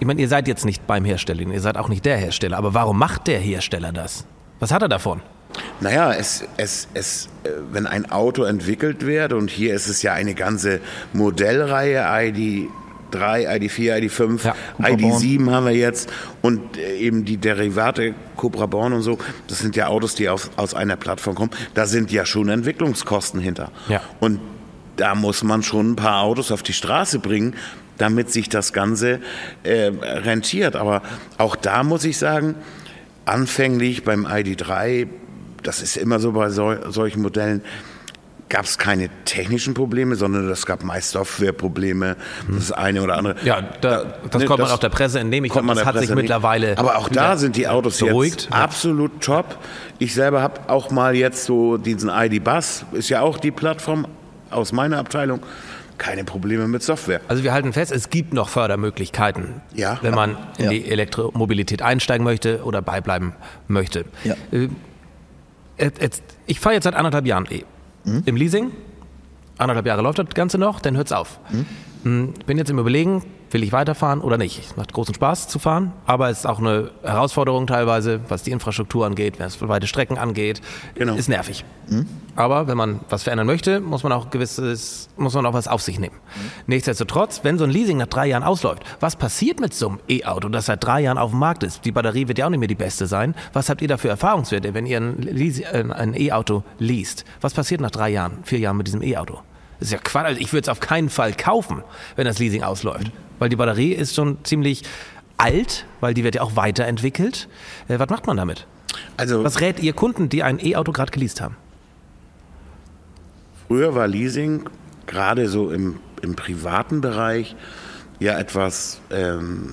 Ich 0.00 0.06
meine, 0.06 0.20
ihr 0.20 0.28
seid 0.28 0.48
jetzt 0.48 0.64
nicht 0.64 0.86
beim 0.86 1.04
Hersteller, 1.04 1.42
ihr 1.42 1.60
seid 1.60 1.76
auch 1.76 1.88
nicht 1.88 2.04
der 2.06 2.16
Hersteller. 2.16 2.56
Aber 2.56 2.72
warum 2.74 2.98
macht 2.98 3.26
der 3.26 3.38
Hersteller 3.38 3.92
das? 3.92 4.24
Was 4.58 4.72
hat 4.72 4.82
er 4.82 4.88
davon? 4.88 5.20
Naja, 5.80 6.12
es, 6.12 6.44
es, 6.56 6.88
es, 6.94 7.28
äh, 7.44 7.50
wenn 7.72 7.86
ein 7.86 8.10
Auto 8.10 8.44
entwickelt 8.44 9.06
wird, 9.06 9.32
und 9.32 9.50
hier 9.50 9.74
ist 9.74 9.88
es 9.88 10.02
ja 10.02 10.12
eine 10.12 10.34
ganze 10.34 10.80
Modellreihe, 11.12 12.04
ID3, 12.04 12.68
ID4, 13.12 13.96
ID5, 13.98 14.44
Ja, 14.44 14.54
Cupra 14.76 14.88
Born. 14.88 15.00
ID7 15.00 15.50
haben 15.50 15.66
wir 15.66 15.74
jetzt 15.74 16.10
und 16.42 16.76
äh, 16.76 16.96
eben 16.96 17.24
die 17.24 17.36
Derivate 17.36 18.14
Cupra 18.36 18.66
Born 18.66 18.92
und 18.92 19.02
so, 19.02 19.18
das 19.48 19.58
sind 19.58 19.76
ja 19.76 19.88
Autos, 19.88 20.14
die 20.14 20.28
auf, 20.28 20.50
aus 20.56 20.74
einer 20.74 20.96
Plattform 20.96 21.34
kommen, 21.34 21.50
da 21.74 21.86
sind 21.86 22.12
ja 22.12 22.26
schon 22.26 22.48
Entwicklungskosten 22.48 23.40
hinter. 23.40 23.70
Ja. 23.88 24.02
Und 24.20 24.40
da 24.96 25.14
muss 25.14 25.42
man 25.42 25.62
schon 25.62 25.92
ein 25.92 25.96
paar 25.96 26.22
Autos 26.22 26.52
auf 26.52 26.62
die 26.62 26.74
Straße 26.74 27.20
bringen, 27.20 27.54
damit 27.96 28.30
sich 28.30 28.48
das 28.48 28.72
Ganze 28.72 29.20
äh, 29.62 29.90
rentiert. 30.02 30.76
Aber 30.76 31.02
auch 31.38 31.56
da 31.56 31.82
muss 31.82 32.04
ich 32.04 32.18
sagen, 32.18 32.54
anfänglich 33.24 34.04
beim 34.04 34.26
ID3, 34.26 35.06
das 35.62 35.82
ist 35.82 35.96
immer 35.96 36.18
so 36.20 36.32
bei 36.32 36.50
sol 36.50 36.80
solchen 36.90 37.22
Modellen, 37.22 37.62
gab 38.48 38.64
es 38.64 38.78
keine 38.78 39.08
technischen 39.26 39.74
Probleme, 39.74 40.16
sondern 40.16 40.48
es 40.50 40.66
gab 40.66 40.82
meist 40.82 41.10
Softwareprobleme, 41.12 42.16
das 42.48 42.72
eine 42.72 43.00
oder 43.02 43.16
andere. 43.16 43.36
Ja, 43.44 43.62
da, 43.80 44.04
das 44.28 44.40
Ne, 44.40 44.46
kommt 44.46 44.58
man 44.58 44.58
das 44.66 44.72
auch 44.72 44.78
der 44.78 44.88
Presse 44.88 45.20
entnehmen. 45.20 45.44
Ich 45.44 45.52
glaube, 45.52 45.68
man 45.68 45.76
das 45.76 45.86
hat 45.86 45.94
sich 45.94 46.00
Presse 46.02 46.14
nicht. 46.16 46.22
mittlerweile. 46.22 46.76
Aber 46.76 46.98
auch 46.98 47.08
da 47.08 47.36
sind 47.36 47.54
die 47.54 47.68
Autos 47.68 47.98
beruhigt. 47.98 48.42
jetzt 48.50 48.52
absolut 48.52 49.20
top. 49.20 49.56
Ich 50.00 50.14
selber 50.14 50.42
habe 50.42 50.62
auch 50.68 50.90
mal 50.90 51.14
jetzt 51.14 51.44
so 51.44 51.76
diesen 51.76 52.10
ID-Bus, 52.10 52.86
ist 52.92 53.08
ja 53.08 53.20
auch 53.20 53.38
die 53.38 53.52
Plattform 53.52 54.08
aus 54.50 54.72
meiner 54.72 54.98
Abteilung, 54.98 55.38
keine 55.96 56.24
Probleme 56.24 56.66
mit 56.66 56.82
Software. 56.82 57.20
Also 57.28 57.44
wir 57.44 57.52
halten 57.52 57.72
fest, 57.72 57.92
es 57.92 58.10
gibt 58.10 58.32
noch 58.34 58.48
Fördermöglichkeiten, 58.48 59.60
Ja. 59.74 59.98
wenn 60.02 60.14
man 60.14 60.36
in 60.58 60.64
Ja. 60.64 60.70
die 60.70 60.90
Elektromobilität 60.90 61.82
einsteigen 61.82 62.24
möchte 62.24 62.64
oder 62.64 62.82
beibleiben 62.82 63.34
möchte. 63.68 64.06
Ja. 64.24 64.34
Jetzt- 65.80 66.22
ich 66.46 66.60
fahre 66.60 66.74
jetzt 66.74 66.84
seit 66.84 66.94
anderthalb 66.94 67.26
Jahren 67.26 67.46
E. 67.50 67.62
Mhm. 68.04 68.22
Im 68.26 68.36
Leasing. 68.36 68.70
Anderthalb 69.58 69.86
Jahre 69.86 70.02
läuft 70.02 70.18
das 70.18 70.28
Ganze 70.30 70.58
noch, 70.58 70.80
dann 70.80 70.96
hört's 70.96 71.12
auf. 71.12 71.38
Mhm. 71.50 71.66
Hm, 72.02 72.34
bin 72.46 72.56
jetzt 72.58 72.70
im 72.70 72.78
Überlegen, 72.78 73.22
will 73.50 73.62
ich 73.62 73.72
weiterfahren 73.72 74.20
oder 74.20 74.38
nicht. 74.38 74.58
Es 74.58 74.76
macht 74.76 74.92
großen 74.92 75.14
Spaß 75.14 75.48
zu 75.48 75.58
fahren, 75.58 75.92
aber 76.06 76.30
es 76.30 76.40
ist 76.40 76.46
auch 76.46 76.58
eine 76.58 76.90
Herausforderung 77.02 77.66
teilweise, 77.66 78.20
was 78.28 78.42
die 78.42 78.50
Infrastruktur 78.50 79.06
angeht, 79.06 79.40
was 79.40 79.60
weite 79.66 79.86
Strecken 79.86 80.18
angeht. 80.18 80.60
Genau. 80.94 81.14
Ist 81.14 81.28
nervig. 81.28 81.64
Mhm. 81.88 82.06
Aber 82.36 82.68
wenn 82.68 82.76
man 82.76 83.00
was 83.08 83.24
verändern 83.24 83.46
möchte, 83.46 83.80
muss 83.80 84.02
man 84.02 84.12
auch 84.12 84.30
gewisses, 84.30 85.08
muss 85.16 85.34
man 85.34 85.44
auch 85.46 85.52
was 85.52 85.68
auf 85.68 85.82
sich 85.82 85.98
nehmen. 85.98 86.14
Mhm. 86.14 86.50
Nichtsdestotrotz, 86.68 87.40
wenn 87.42 87.58
so 87.58 87.64
ein 87.64 87.70
Leasing 87.70 87.98
nach 87.98 88.06
drei 88.06 88.26
Jahren 88.28 88.44
ausläuft, 88.44 88.84
was 89.00 89.16
passiert 89.16 89.60
mit 89.60 89.74
so 89.74 89.88
einem 89.88 89.98
E-Auto, 90.08 90.48
das 90.48 90.66
seit 90.66 90.84
drei 90.84 91.00
Jahren 91.00 91.18
auf 91.18 91.30
dem 91.30 91.40
Markt 91.40 91.62
ist? 91.62 91.84
Die 91.84 91.92
Batterie 91.92 92.28
wird 92.28 92.38
ja 92.38 92.46
auch 92.46 92.50
nicht 92.50 92.60
mehr 92.60 92.68
die 92.68 92.74
beste 92.74 93.06
sein. 93.06 93.34
Was 93.52 93.68
habt 93.68 93.82
ihr 93.82 93.88
da 93.88 93.96
für 93.96 94.08
Erfahrungswerte, 94.08 94.74
wenn 94.74 94.86
ihr 94.86 94.98
ein 94.98 96.14
E-Auto 96.16 96.62
least? 96.78 97.24
Was 97.40 97.54
passiert 97.54 97.80
nach 97.80 97.90
drei 97.90 98.10
Jahren, 98.10 98.38
vier 98.44 98.60
Jahren 98.60 98.76
mit 98.76 98.86
diesem 98.86 99.02
E-Auto? 99.02 99.40
Das 99.80 99.88
ist 99.88 99.92
ja 99.92 99.98
Quatsch. 99.98 100.26
Also 100.26 100.40
ich 100.40 100.52
würde 100.52 100.62
es 100.62 100.68
auf 100.68 100.80
keinen 100.80 101.08
Fall 101.08 101.32
kaufen, 101.32 101.82
wenn 102.14 102.26
das 102.26 102.38
Leasing 102.38 102.62
ausläuft. 102.62 103.10
Weil 103.40 103.48
die 103.48 103.56
Batterie 103.56 103.92
ist 103.92 104.14
schon 104.14 104.38
ziemlich 104.44 104.84
alt, 105.38 105.86
weil 106.00 106.14
die 106.14 106.22
wird 106.22 106.36
ja 106.36 106.42
auch 106.42 106.54
weiterentwickelt. 106.54 107.48
Äh, 107.88 107.98
was 107.98 108.08
macht 108.08 108.28
man 108.28 108.36
damit? 108.36 108.66
Also, 109.16 109.42
was 109.42 109.60
rät 109.60 109.80
ihr 109.80 109.94
Kunden, 109.94 110.28
die 110.28 110.42
ein 110.44 110.64
E-Auto 110.64 110.92
gerade 110.92 111.10
geleast 111.10 111.40
haben? 111.40 111.56
Früher 113.66 113.94
war 113.94 114.06
Leasing 114.06 114.68
gerade 115.06 115.48
so 115.48 115.70
im, 115.70 115.98
im 116.22 116.36
privaten 116.36 117.00
Bereich 117.00 117.56
ja 118.18 118.38
etwas 118.38 119.00
ähm, 119.10 119.72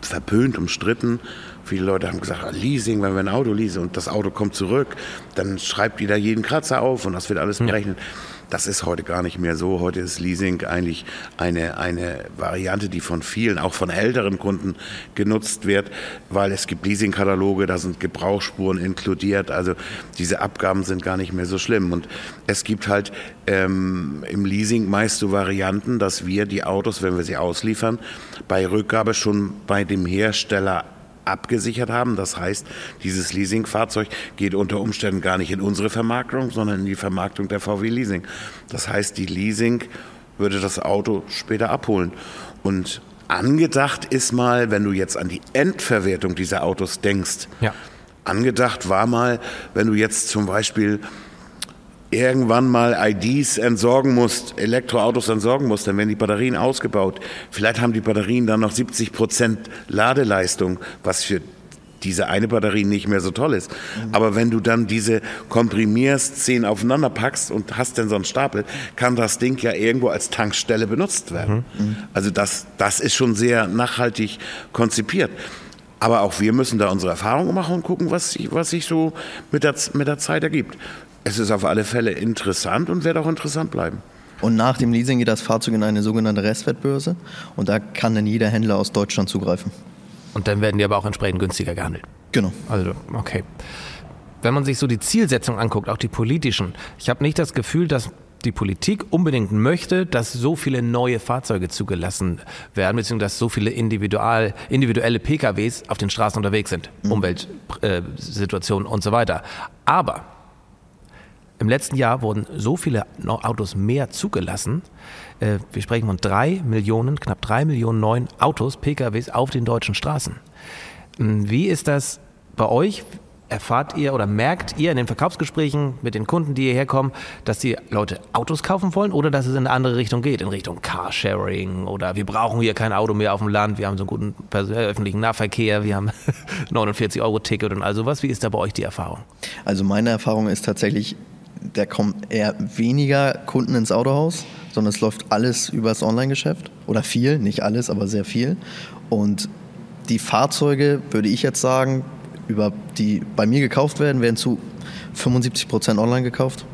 verpönt, 0.00 0.56
umstritten. 0.56 1.20
Viele 1.64 1.84
Leute 1.84 2.08
haben 2.08 2.20
gesagt, 2.20 2.42
ah, 2.42 2.50
Leasing, 2.50 3.02
wenn 3.02 3.12
wir 3.12 3.20
ein 3.20 3.28
Auto 3.28 3.52
leasen 3.52 3.82
und 3.82 3.96
das 3.96 4.08
Auto 4.08 4.30
kommt 4.30 4.54
zurück, 4.54 4.96
dann 5.34 5.58
schreibt 5.58 6.00
jeder 6.00 6.16
jeden 6.16 6.42
Kratzer 6.42 6.80
auf 6.80 7.04
und 7.06 7.12
das 7.12 7.28
wird 7.28 7.38
alles 7.38 7.58
berechnet. 7.58 7.98
Ja. 7.98 8.04
Das 8.52 8.66
ist 8.66 8.84
heute 8.84 9.02
gar 9.02 9.22
nicht 9.22 9.38
mehr 9.38 9.56
so. 9.56 9.80
Heute 9.80 10.00
ist 10.00 10.20
Leasing 10.20 10.62
eigentlich 10.64 11.06
eine, 11.38 11.78
eine 11.78 12.26
Variante, 12.36 12.90
die 12.90 13.00
von 13.00 13.22
vielen, 13.22 13.58
auch 13.58 13.72
von 13.72 13.88
älteren 13.88 14.38
Kunden 14.38 14.76
genutzt 15.14 15.64
wird, 15.64 15.90
weil 16.28 16.52
es 16.52 16.66
gibt 16.66 16.84
Leasingkataloge, 16.84 17.64
da 17.64 17.78
sind 17.78 17.98
Gebrauchsspuren 17.98 18.76
inkludiert. 18.76 19.50
Also 19.50 19.72
diese 20.18 20.42
Abgaben 20.42 20.84
sind 20.84 21.02
gar 21.02 21.16
nicht 21.16 21.32
mehr 21.32 21.46
so 21.46 21.56
schlimm. 21.56 21.94
Und 21.94 22.06
es 22.46 22.62
gibt 22.62 22.88
halt 22.88 23.10
ähm, 23.46 24.22
im 24.28 24.44
Leasing 24.44 24.86
meist 24.86 25.20
so 25.20 25.32
Varianten, 25.32 25.98
dass 25.98 26.26
wir 26.26 26.44
die 26.44 26.62
Autos, 26.62 27.02
wenn 27.02 27.16
wir 27.16 27.24
sie 27.24 27.38
ausliefern, 27.38 27.98
bei 28.48 28.66
Rückgabe 28.66 29.14
schon 29.14 29.54
bei 29.66 29.84
dem 29.84 30.04
Hersteller 30.04 30.84
abgesichert 31.24 31.90
haben. 31.90 32.16
Das 32.16 32.36
heißt, 32.36 32.66
dieses 33.02 33.32
Leasingfahrzeug 33.32 34.08
geht 34.36 34.54
unter 34.54 34.80
Umständen 34.80 35.20
gar 35.20 35.38
nicht 35.38 35.50
in 35.50 35.60
unsere 35.60 35.90
Vermarktung, 35.90 36.50
sondern 36.50 36.80
in 36.80 36.86
die 36.86 36.94
Vermarktung 36.94 37.48
der 37.48 37.60
VW 37.60 37.88
Leasing. 37.88 38.22
Das 38.68 38.88
heißt, 38.88 39.16
die 39.18 39.26
Leasing 39.26 39.84
würde 40.38 40.60
das 40.60 40.78
Auto 40.78 41.22
später 41.28 41.70
abholen. 41.70 42.12
Und 42.62 43.02
angedacht 43.28 44.06
ist 44.06 44.32
mal, 44.32 44.70
wenn 44.70 44.84
du 44.84 44.92
jetzt 44.92 45.16
an 45.16 45.28
die 45.28 45.40
Endverwertung 45.52 46.34
dieser 46.34 46.64
Autos 46.64 47.00
denkst, 47.00 47.48
ja. 47.60 47.74
angedacht 48.24 48.88
war 48.88 49.06
mal, 49.06 49.40
wenn 49.74 49.86
du 49.86 49.94
jetzt 49.94 50.28
zum 50.28 50.46
Beispiel 50.46 51.00
irgendwann 52.12 52.68
mal 52.68 52.96
IDs 53.00 53.58
entsorgen 53.58 54.14
musst, 54.14 54.58
Elektroautos 54.58 55.28
entsorgen 55.28 55.66
musst, 55.66 55.86
dann 55.86 55.96
werden 55.96 56.10
die 56.10 56.14
Batterien 56.14 56.56
ausgebaut. 56.56 57.20
Vielleicht 57.50 57.80
haben 57.80 57.92
die 57.92 58.00
Batterien 58.00 58.46
dann 58.46 58.60
noch 58.60 58.70
70 58.70 59.12
Prozent 59.12 59.58
Ladeleistung, 59.88 60.78
was 61.02 61.24
für 61.24 61.40
diese 62.04 62.28
eine 62.28 62.48
Batterie 62.48 62.84
nicht 62.84 63.08
mehr 63.08 63.20
so 63.20 63.30
toll 63.30 63.54
ist. 63.54 63.70
Mhm. 63.70 64.14
Aber 64.14 64.34
wenn 64.34 64.50
du 64.50 64.60
dann 64.60 64.86
diese 64.86 65.22
komprimierst, 65.48 66.44
zehn 66.44 66.64
aufeinander 66.64 67.10
packst 67.10 67.50
und 67.50 67.76
hast 67.76 67.96
dann 67.96 68.08
so 68.08 68.16
einen 68.16 68.24
Stapel, 68.24 68.64
kann 68.96 69.16
das 69.16 69.38
Ding 69.38 69.58
ja 69.58 69.72
irgendwo 69.72 70.08
als 70.08 70.28
Tankstelle 70.28 70.86
benutzt 70.86 71.32
werden. 71.32 71.64
Mhm. 71.78 71.84
mhm. 71.84 71.96
Also 72.12 72.30
das, 72.30 72.66
das 72.76 73.00
ist 73.00 73.14
schon 73.14 73.34
sehr 73.34 73.66
nachhaltig 73.68 74.38
konzipiert. 74.72 75.30
Aber 76.00 76.22
auch 76.22 76.40
wir 76.40 76.52
müssen 76.52 76.80
da 76.80 76.88
unsere 76.88 77.12
Erfahrungen 77.12 77.54
machen 77.54 77.76
und 77.76 77.84
gucken, 77.84 78.10
was, 78.10 78.36
was 78.50 78.70
sich 78.70 78.86
so 78.86 79.12
mit 79.52 79.62
der, 79.62 79.76
mit 79.92 80.08
der 80.08 80.18
Zeit 80.18 80.42
ergibt 80.42 80.76
es 81.24 81.38
ist 81.38 81.50
auf 81.50 81.64
alle 81.64 81.84
Fälle 81.84 82.12
interessant 82.12 82.90
und 82.90 83.04
wird 83.04 83.16
auch 83.16 83.26
interessant 83.26 83.70
bleiben. 83.70 84.02
Und 84.40 84.56
nach 84.56 84.76
dem 84.76 84.92
Leasing 84.92 85.18
geht 85.18 85.28
das 85.28 85.40
Fahrzeug 85.40 85.74
in 85.74 85.82
eine 85.84 86.02
sogenannte 86.02 86.42
Restwertbörse 86.42 87.14
und 87.54 87.68
da 87.68 87.78
kann 87.78 88.14
dann 88.14 88.26
jeder 88.26 88.48
Händler 88.48 88.76
aus 88.76 88.90
Deutschland 88.90 89.28
zugreifen. 89.28 89.70
Und 90.34 90.48
dann 90.48 90.60
werden 90.60 90.78
die 90.78 90.84
aber 90.84 90.96
auch 90.96 91.04
entsprechend 91.04 91.38
günstiger 91.38 91.74
gehandelt. 91.74 92.04
Genau. 92.32 92.52
Also, 92.68 92.92
okay. 93.12 93.44
Wenn 94.40 94.54
man 94.54 94.64
sich 94.64 94.78
so 94.78 94.86
die 94.88 94.98
Zielsetzung 94.98 95.58
anguckt, 95.58 95.88
auch 95.88 95.98
die 95.98 96.08
politischen, 96.08 96.74
ich 96.98 97.08
habe 97.08 97.22
nicht 97.22 97.38
das 97.38 97.54
Gefühl, 97.54 97.86
dass 97.86 98.10
die 98.44 98.50
Politik 98.50 99.04
unbedingt 99.10 99.52
möchte, 99.52 100.04
dass 100.04 100.32
so 100.32 100.56
viele 100.56 100.82
neue 100.82 101.20
Fahrzeuge 101.20 101.68
zugelassen 101.68 102.40
werden, 102.74 102.96
beziehungsweise 102.96 103.26
dass 103.26 103.38
so 103.38 103.48
viele 103.48 103.70
individual, 103.70 104.54
individuelle 104.68 105.20
PKWs 105.20 105.84
auf 105.88 105.98
den 105.98 106.10
Straßen 106.10 106.38
unterwegs 106.38 106.70
sind, 106.70 106.90
mhm. 107.04 107.12
Umweltsituationen 107.12 108.88
und 108.88 109.04
so 109.04 109.12
weiter. 109.12 109.44
Aber 109.84 110.24
im 111.62 111.68
letzten 111.68 111.96
Jahr 111.96 112.22
wurden 112.22 112.44
so 112.54 112.76
viele 112.76 113.06
Autos 113.24 113.76
mehr 113.76 114.10
zugelassen. 114.10 114.82
Äh, 115.38 115.58
wir 115.72 115.80
sprechen 115.80 116.06
von 116.06 116.16
drei 116.16 116.60
Millionen, 116.64 117.20
knapp 117.20 117.40
drei 117.40 117.64
Millionen 117.64 118.00
neuen 118.00 118.28
Autos, 118.40 118.76
PKWs 118.76 119.30
auf 119.30 119.50
den 119.50 119.64
deutschen 119.64 119.94
Straßen. 119.94 120.36
Hm, 121.18 121.48
wie 121.48 121.68
ist 121.68 121.86
das 121.86 122.20
bei 122.56 122.68
euch? 122.68 123.04
Erfahrt 123.48 123.98
ihr 123.98 124.14
oder 124.14 124.26
merkt 124.26 124.78
ihr 124.78 124.90
in 124.90 124.96
den 124.96 125.06
Verkaufsgesprächen 125.06 125.94
mit 126.00 126.14
den 126.14 126.26
Kunden, 126.26 126.54
die 126.54 126.62
hierher 126.62 126.86
kommen, 126.86 127.12
dass 127.44 127.58
die 127.58 127.76
Leute 127.90 128.18
Autos 128.32 128.62
kaufen 128.62 128.94
wollen 128.94 129.12
oder 129.12 129.30
dass 129.30 129.44
es 129.44 129.52
in 129.52 129.58
eine 129.58 129.70
andere 129.70 129.96
Richtung 129.96 130.22
geht, 130.22 130.40
in 130.40 130.48
Richtung 130.48 130.80
Carsharing 130.80 131.86
oder 131.86 132.16
wir 132.16 132.24
brauchen 132.24 132.62
hier 132.62 132.72
kein 132.72 132.94
Auto 132.94 133.12
mehr 133.12 133.34
auf 133.34 133.40
dem 133.40 133.48
Land, 133.48 133.76
wir 133.76 133.88
haben 133.88 133.98
so 133.98 134.04
einen 134.04 134.08
guten 134.08 134.34
öffentlichen 134.50 135.20
Nahverkehr, 135.20 135.84
wir 135.84 135.94
haben 135.94 136.10
49 136.70 137.20
Euro 137.20 137.40
Ticket 137.40 137.72
und 137.72 137.82
all 137.82 137.94
sowas. 137.94 138.22
Wie 138.22 138.28
ist 138.28 138.42
da 138.42 138.48
bei 138.48 138.58
euch 138.58 138.72
die 138.72 138.84
Erfahrung? 138.84 139.18
Also 139.66 139.84
meine 139.84 140.08
Erfahrung 140.08 140.48
ist 140.48 140.64
tatsächlich, 140.64 141.14
da 141.72 141.86
kommen 141.86 142.14
eher 142.28 142.54
weniger 142.58 143.34
Kunden 143.46 143.74
ins 143.74 143.92
Autohaus, 143.92 144.44
sondern 144.72 144.92
es 144.92 145.00
läuft 145.00 145.26
alles 145.30 145.68
übers 145.68 146.02
Online-Geschäft. 146.02 146.70
Oder 146.86 147.02
viel, 147.02 147.38
nicht 147.38 147.62
alles, 147.62 147.90
aber 147.90 148.08
sehr 148.08 148.24
viel. 148.24 148.56
Und 149.08 149.48
die 150.08 150.18
Fahrzeuge, 150.18 151.00
würde 151.10 151.28
ich 151.28 151.42
jetzt 151.42 151.60
sagen, 151.60 152.04
über 152.48 152.72
die 152.98 153.22
bei 153.36 153.46
mir 153.46 153.60
gekauft 153.60 154.00
werden, 154.00 154.20
werden 154.20 154.36
zu 154.36 154.58
75 155.14 155.68
Prozent 155.68 155.98
online 155.98 156.22
gekauft. 156.22 156.64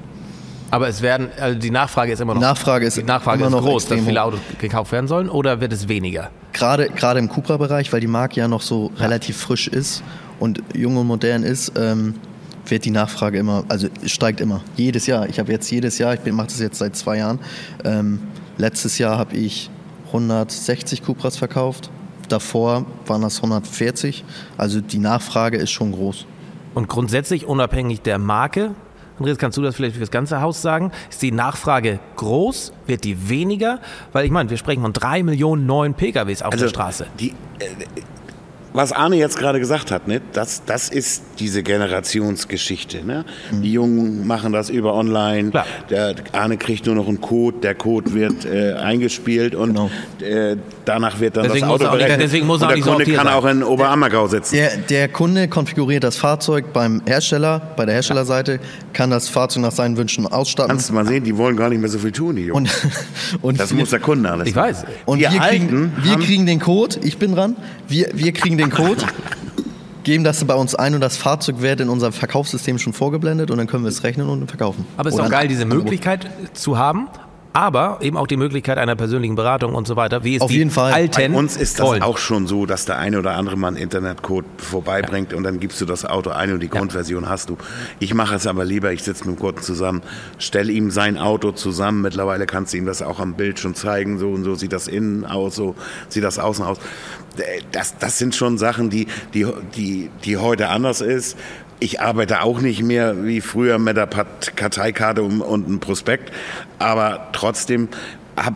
Aber 0.70 0.88
es 0.88 1.00
werden, 1.00 1.28
also 1.40 1.58
die 1.58 1.70
Nachfrage 1.70 2.12
ist 2.12 2.20
immer 2.20 2.34
noch, 2.34 2.40
Nachfrage 2.40 2.86
ist 2.86 2.96
die 2.98 3.02
Nachfrage 3.02 3.44
immer 3.44 3.58
ist 3.58 3.64
groß, 3.64 3.86
dass 3.86 4.00
viele 4.00 4.22
Autos 4.22 4.40
gekauft 4.58 4.92
werden 4.92 5.08
sollen, 5.08 5.30
oder 5.30 5.60
wird 5.60 5.72
es 5.72 5.88
weniger? 5.88 6.30
Gerade, 6.52 6.88
gerade 6.90 7.20
im 7.20 7.28
Cupra-Bereich, 7.28 7.92
weil 7.92 8.00
die 8.00 8.06
Marke 8.06 8.40
ja 8.40 8.48
noch 8.48 8.60
so 8.60 8.90
ja. 8.96 9.04
relativ 9.04 9.38
frisch 9.38 9.68
ist 9.68 10.02
und 10.38 10.62
jung 10.74 10.96
und 10.96 11.06
modern 11.06 11.42
ist, 11.42 11.72
ähm, 11.76 12.14
wird 12.70 12.84
die 12.84 12.90
Nachfrage 12.90 13.38
immer, 13.38 13.64
also 13.68 13.88
steigt 14.04 14.40
immer. 14.40 14.62
Jedes 14.76 15.06
Jahr. 15.06 15.28
Ich 15.28 15.38
habe 15.38 15.52
jetzt 15.52 15.70
jedes 15.70 15.98
Jahr, 15.98 16.14
ich 16.14 16.32
mache 16.32 16.48
das 16.48 16.60
jetzt 16.60 16.78
seit 16.78 16.96
zwei 16.96 17.18
Jahren. 17.18 17.38
Ähm, 17.84 18.20
letztes 18.56 18.98
Jahr 18.98 19.18
habe 19.18 19.36
ich 19.36 19.70
160 20.08 21.02
Cupras 21.02 21.36
verkauft. 21.36 21.90
Davor 22.28 22.86
waren 23.06 23.22
das 23.22 23.36
140. 23.36 24.24
Also 24.56 24.80
die 24.80 24.98
Nachfrage 24.98 25.56
ist 25.56 25.70
schon 25.70 25.92
groß. 25.92 26.26
Und 26.74 26.88
grundsätzlich 26.88 27.46
unabhängig 27.46 28.02
der 28.02 28.18
Marke, 28.18 28.74
Andreas, 29.18 29.38
kannst 29.38 29.58
du 29.58 29.62
das 29.62 29.74
vielleicht 29.74 29.94
für 29.94 30.00
das 30.00 30.12
ganze 30.12 30.40
Haus 30.40 30.62
sagen? 30.62 30.92
Ist 31.10 31.22
die 31.22 31.32
Nachfrage 31.32 31.98
groß? 32.16 32.72
Wird 32.86 33.02
die 33.02 33.28
weniger? 33.28 33.80
Weil 34.12 34.24
ich 34.24 34.30
meine, 34.30 34.48
wir 34.48 34.56
sprechen 34.56 34.82
von 34.82 34.92
drei 34.92 35.24
Millionen 35.24 35.66
neuen 35.66 35.94
PKWs 35.94 36.42
auf 36.42 36.52
also 36.52 36.66
der 36.66 36.70
Straße. 36.70 37.06
Die, 37.18 37.30
äh, 37.58 37.66
was 38.72 38.92
Arne 38.92 39.16
jetzt 39.16 39.38
gerade 39.38 39.58
gesagt 39.58 39.90
hat, 39.90 40.08
ne, 40.08 40.20
das, 40.32 40.62
das 40.66 40.88
ist 40.88 41.22
diese 41.38 41.62
Generationsgeschichte. 41.62 43.04
Ne? 43.04 43.24
Mhm. 43.50 43.62
Die 43.62 43.72
Jungen 43.72 44.26
machen 44.26 44.52
das 44.52 44.68
über 44.70 44.94
online. 44.94 45.50
Klar. 45.50 45.66
Der 45.90 46.14
Arne 46.32 46.56
kriegt 46.56 46.86
nur 46.86 46.94
noch 46.94 47.08
einen 47.08 47.20
Code, 47.20 47.58
der 47.62 47.74
Code 47.74 48.12
wird 48.12 48.44
äh, 48.44 48.74
eingespielt 48.74 49.54
und 49.54 49.74
genau. 49.74 49.90
äh, 50.20 50.56
danach 50.84 51.20
wird 51.20 51.36
dann 51.36 51.44
deswegen 51.44 51.66
das 51.66 51.80
Auto 51.80 51.90
berechnet. 51.90 52.20
Deswegen 52.20 52.46
muss 52.46 52.62
und 52.62 52.68
der 52.68 52.80
Kunde 52.80 53.04
kann 53.04 53.26
sein. 53.26 53.34
auch 53.34 53.44
in 53.46 53.62
Oberammergau 53.62 54.26
sitzen. 54.26 54.56
Der, 54.56 54.76
der, 54.76 55.08
Kunde 55.08 55.48
konfiguriert 55.48 56.04
das 56.04 56.16
Fahrzeug 56.16 56.72
beim 56.72 57.02
Hersteller, 57.06 57.60
bei 57.76 57.86
der 57.86 57.94
Herstellerseite, 57.94 58.60
kann 58.92 59.10
das 59.10 59.28
Fahrzeug 59.28 59.62
nach 59.62 59.72
seinen 59.72 59.96
Wünschen 59.96 60.26
ausstatten. 60.26 60.70
Kannst 60.70 60.90
du 60.90 60.94
mal 60.94 61.06
sehen, 61.06 61.24
die 61.24 61.36
wollen 61.36 61.56
gar 61.56 61.70
nicht 61.70 61.80
mehr 61.80 61.88
so 61.88 61.98
viel 61.98 62.12
tun, 62.12 62.36
die 62.36 62.42
Jungs. 62.42 62.84
Und, 62.84 63.42
und 63.42 63.60
das 63.60 63.70
wir, 63.70 63.78
muss 63.78 63.90
der 63.90 64.00
Kunde 64.00 64.30
alles 64.30 64.48
Ich 64.48 64.56
weiß. 64.56 64.84
Und 65.06 65.20
wir, 65.20 65.28
kriegen, 65.28 65.92
wir 66.02 66.16
kriegen 66.18 66.46
den 66.46 66.60
Code, 66.60 66.96
ich 67.02 67.16
bin 67.18 67.34
dran, 67.34 67.56
wir, 67.88 68.10
wir 68.12 68.32
kriegen 68.32 68.57
den 68.58 68.70
Code, 68.70 69.04
geben 70.04 70.24
das 70.24 70.44
bei 70.44 70.54
uns 70.54 70.74
ein 70.74 70.94
und 70.94 71.00
das 71.00 71.16
Fahrzeug 71.16 71.60
wird 71.60 71.80
in 71.80 71.88
unserem 71.88 72.12
Verkaufssystem 72.12 72.78
schon 72.78 72.92
vorgeblendet 72.92 73.50
und 73.50 73.58
dann 73.58 73.66
können 73.66 73.84
wir 73.84 73.88
es 73.88 74.04
rechnen 74.04 74.28
und 74.28 74.48
verkaufen. 74.48 74.86
Aber 74.96 75.08
es 75.08 75.14
ist 75.14 75.20
doch 75.20 75.30
geil, 75.30 75.48
diese 75.48 75.64
Möglichkeit 75.64 76.30
zu 76.54 76.78
haben, 76.78 77.08
aber 77.58 77.98
eben 78.02 78.16
auch 78.16 78.28
die 78.28 78.36
Möglichkeit 78.36 78.78
einer 78.78 78.94
persönlichen 78.94 79.34
Beratung 79.34 79.74
und 79.74 79.84
so 79.88 79.96
weiter, 79.96 80.22
wie 80.22 80.36
es 80.36 80.42
Auf 80.42 80.48
die 80.48 80.58
jeden 80.58 80.70
Fall. 80.70 80.92
Alten 80.92 81.32
Bei 81.32 81.36
uns 81.36 81.56
ist 81.56 81.80
das 81.80 81.86
wollen. 81.86 82.02
auch 82.04 82.16
schon 82.16 82.46
so, 82.46 82.66
dass 82.66 82.84
der 82.84 82.98
eine 82.98 83.18
oder 83.18 83.34
andere 83.34 83.56
mal 83.56 83.66
einen 83.66 83.76
Internetcode 83.78 84.44
vorbeibringt 84.58 85.34
und 85.34 85.42
dann 85.42 85.58
gibst 85.58 85.80
du 85.80 85.84
das 85.84 86.04
Auto 86.04 86.30
ein 86.30 86.52
und 86.52 86.60
die 86.60 86.68
Grundversion 86.68 87.28
hast 87.28 87.50
du. 87.50 87.58
Ich 87.98 88.14
mache 88.14 88.36
es 88.36 88.46
aber 88.46 88.64
lieber, 88.64 88.92
ich 88.92 89.02
sitze 89.02 89.28
mit 89.28 89.36
dem 89.36 89.40
Kunden 89.40 89.60
zusammen, 89.60 90.02
stelle 90.38 90.70
ihm 90.70 90.92
sein 90.92 91.18
Auto 91.18 91.50
zusammen. 91.50 92.00
Mittlerweile 92.02 92.46
kannst 92.46 92.74
du 92.74 92.76
ihm 92.76 92.86
das 92.86 93.02
auch 93.02 93.18
am 93.18 93.34
Bild 93.34 93.58
schon 93.58 93.74
zeigen, 93.74 94.20
so 94.20 94.30
und 94.30 94.44
so 94.44 94.54
sieht 94.54 94.72
das 94.72 94.86
innen 94.86 95.24
aus, 95.24 95.56
so 95.56 95.74
sieht 96.08 96.22
das 96.22 96.38
außen 96.38 96.64
aus. 96.64 96.78
Das, 97.72 97.98
das 97.98 98.18
sind 98.18 98.36
schon 98.36 98.56
Sachen, 98.56 98.88
die, 98.88 99.08
die, 99.34 99.46
die, 99.74 100.10
die 100.24 100.36
heute 100.36 100.68
anders 100.68 101.00
ist. 101.00 101.36
Ich 101.80 102.00
arbeite 102.00 102.42
auch 102.42 102.60
nicht 102.60 102.82
mehr 102.82 103.24
wie 103.24 103.40
früher 103.40 103.78
mit 103.78 103.96
der 103.96 104.06
Karteikarte 104.06 105.22
und, 105.22 105.66
einem 105.66 105.80
Prospekt, 105.80 106.32
aber 106.78 107.28
trotzdem 107.32 107.88
hab, 108.36 108.54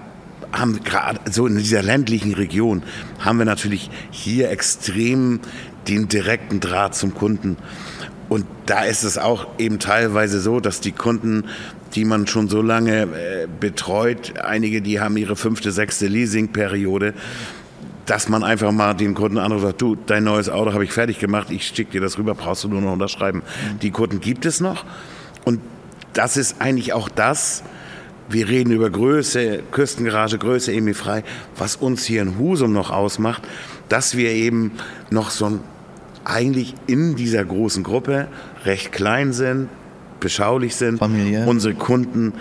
haben 0.52 0.82
gerade 0.82 1.20
so 1.30 1.46
in 1.46 1.56
dieser 1.56 1.82
ländlichen 1.82 2.34
Region 2.34 2.82
haben 3.20 3.38
wir 3.38 3.44
natürlich 3.44 3.90
hier 4.10 4.50
extrem 4.50 5.40
den 5.88 6.08
direkten 6.08 6.60
Draht 6.60 6.94
zum 6.94 7.14
Kunden. 7.14 7.56
Und 8.28 8.46
da 8.66 8.84
ist 8.84 9.02
es 9.02 9.18
auch 9.18 9.46
eben 9.58 9.78
teilweise 9.78 10.40
so, 10.40 10.58
dass 10.60 10.80
die 10.80 10.92
Kunden, 10.92 11.44
die 11.94 12.04
man 12.04 12.26
schon 12.26 12.48
so 12.48 12.62
lange 12.62 13.02
äh, 13.02 13.46
betreut, 13.60 14.38
einige, 14.38 14.80
die 14.80 15.00
haben 15.00 15.16
ihre 15.16 15.36
fünfte, 15.36 15.70
sechste 15.70 16.06
Leasingperiode, 16.06 17.14
dass 18.06 18.28
man 18.28 18.42
einfach 18.42 18.72
mal 18.72 18.94
den 18.94 19.14
Kunden 19.14 19.38
anruft 19.38 19.62
sagt, 19.62 19.82
du, 19.82 19.96
dein 20.06 20.24
neues 20.24 20.48
Auto 20.48 20.72
habe 20.72 20.84
ich 20.84 20.92
fertig 20.92 21.18
gemacht, 21.18 21.48
ich 21.50 21.66
schicke 21.66 21.92
dir 21.92 22.00
das 22.00 22.18
rüber, 22.18 22.34
brauchst 22.34 22.64
du 22.64 22.68
nur 22.68 22.80
noch 22.80 22.92
unterschreiben. 22.92 23.42
Die 23.80 23.90
Kunden 23.90 24.20
gibt 24.20 24.44
es 24.44 24.60
noch 24.60 24.84
und 25.44 25.60
das 26.12 26.36
ist 26.36 26.60
eigentlich 26.60 26.92
auch 26.92 27.08
das, 27.08 27.62
wir 28.28 28.48
reden 28.48 28.72
über 28.72 28.90
Größe, 28.90 29.62
Küstengarage, 29.70 30.38
Größe, 30.38 30.72
Emi 30.72 30.94
frei, 30.94 31.22
was 31.56 31.76
uns 31.76 32.04
hier 32.04 32.22
in 32.22 32.38
Husum 32.38 32.72
noch 32.72 32.90
ausmacht, 32.90 33.42
dass 33.88 34.16
wir 34.16 34.30
eben 34.30 34.72
noch 35.10 35.30
so 35.30 35.46
ein, 35.46 35.60
eigentlich 36.24 36.74
in 36.86 37.16
dieser 37.16 37.44
großen 37.44 37.82
Gruppe 37.82 38.28
recht 38.64 38.92
klein 38.92 39.32
sind, 39.32 39.68
beschaulich 40.20 40.76
sind, 40.76 40.98
Familiär. 40.98 41.46
unsere 41.46 41.74
Kunden 41.74 42.32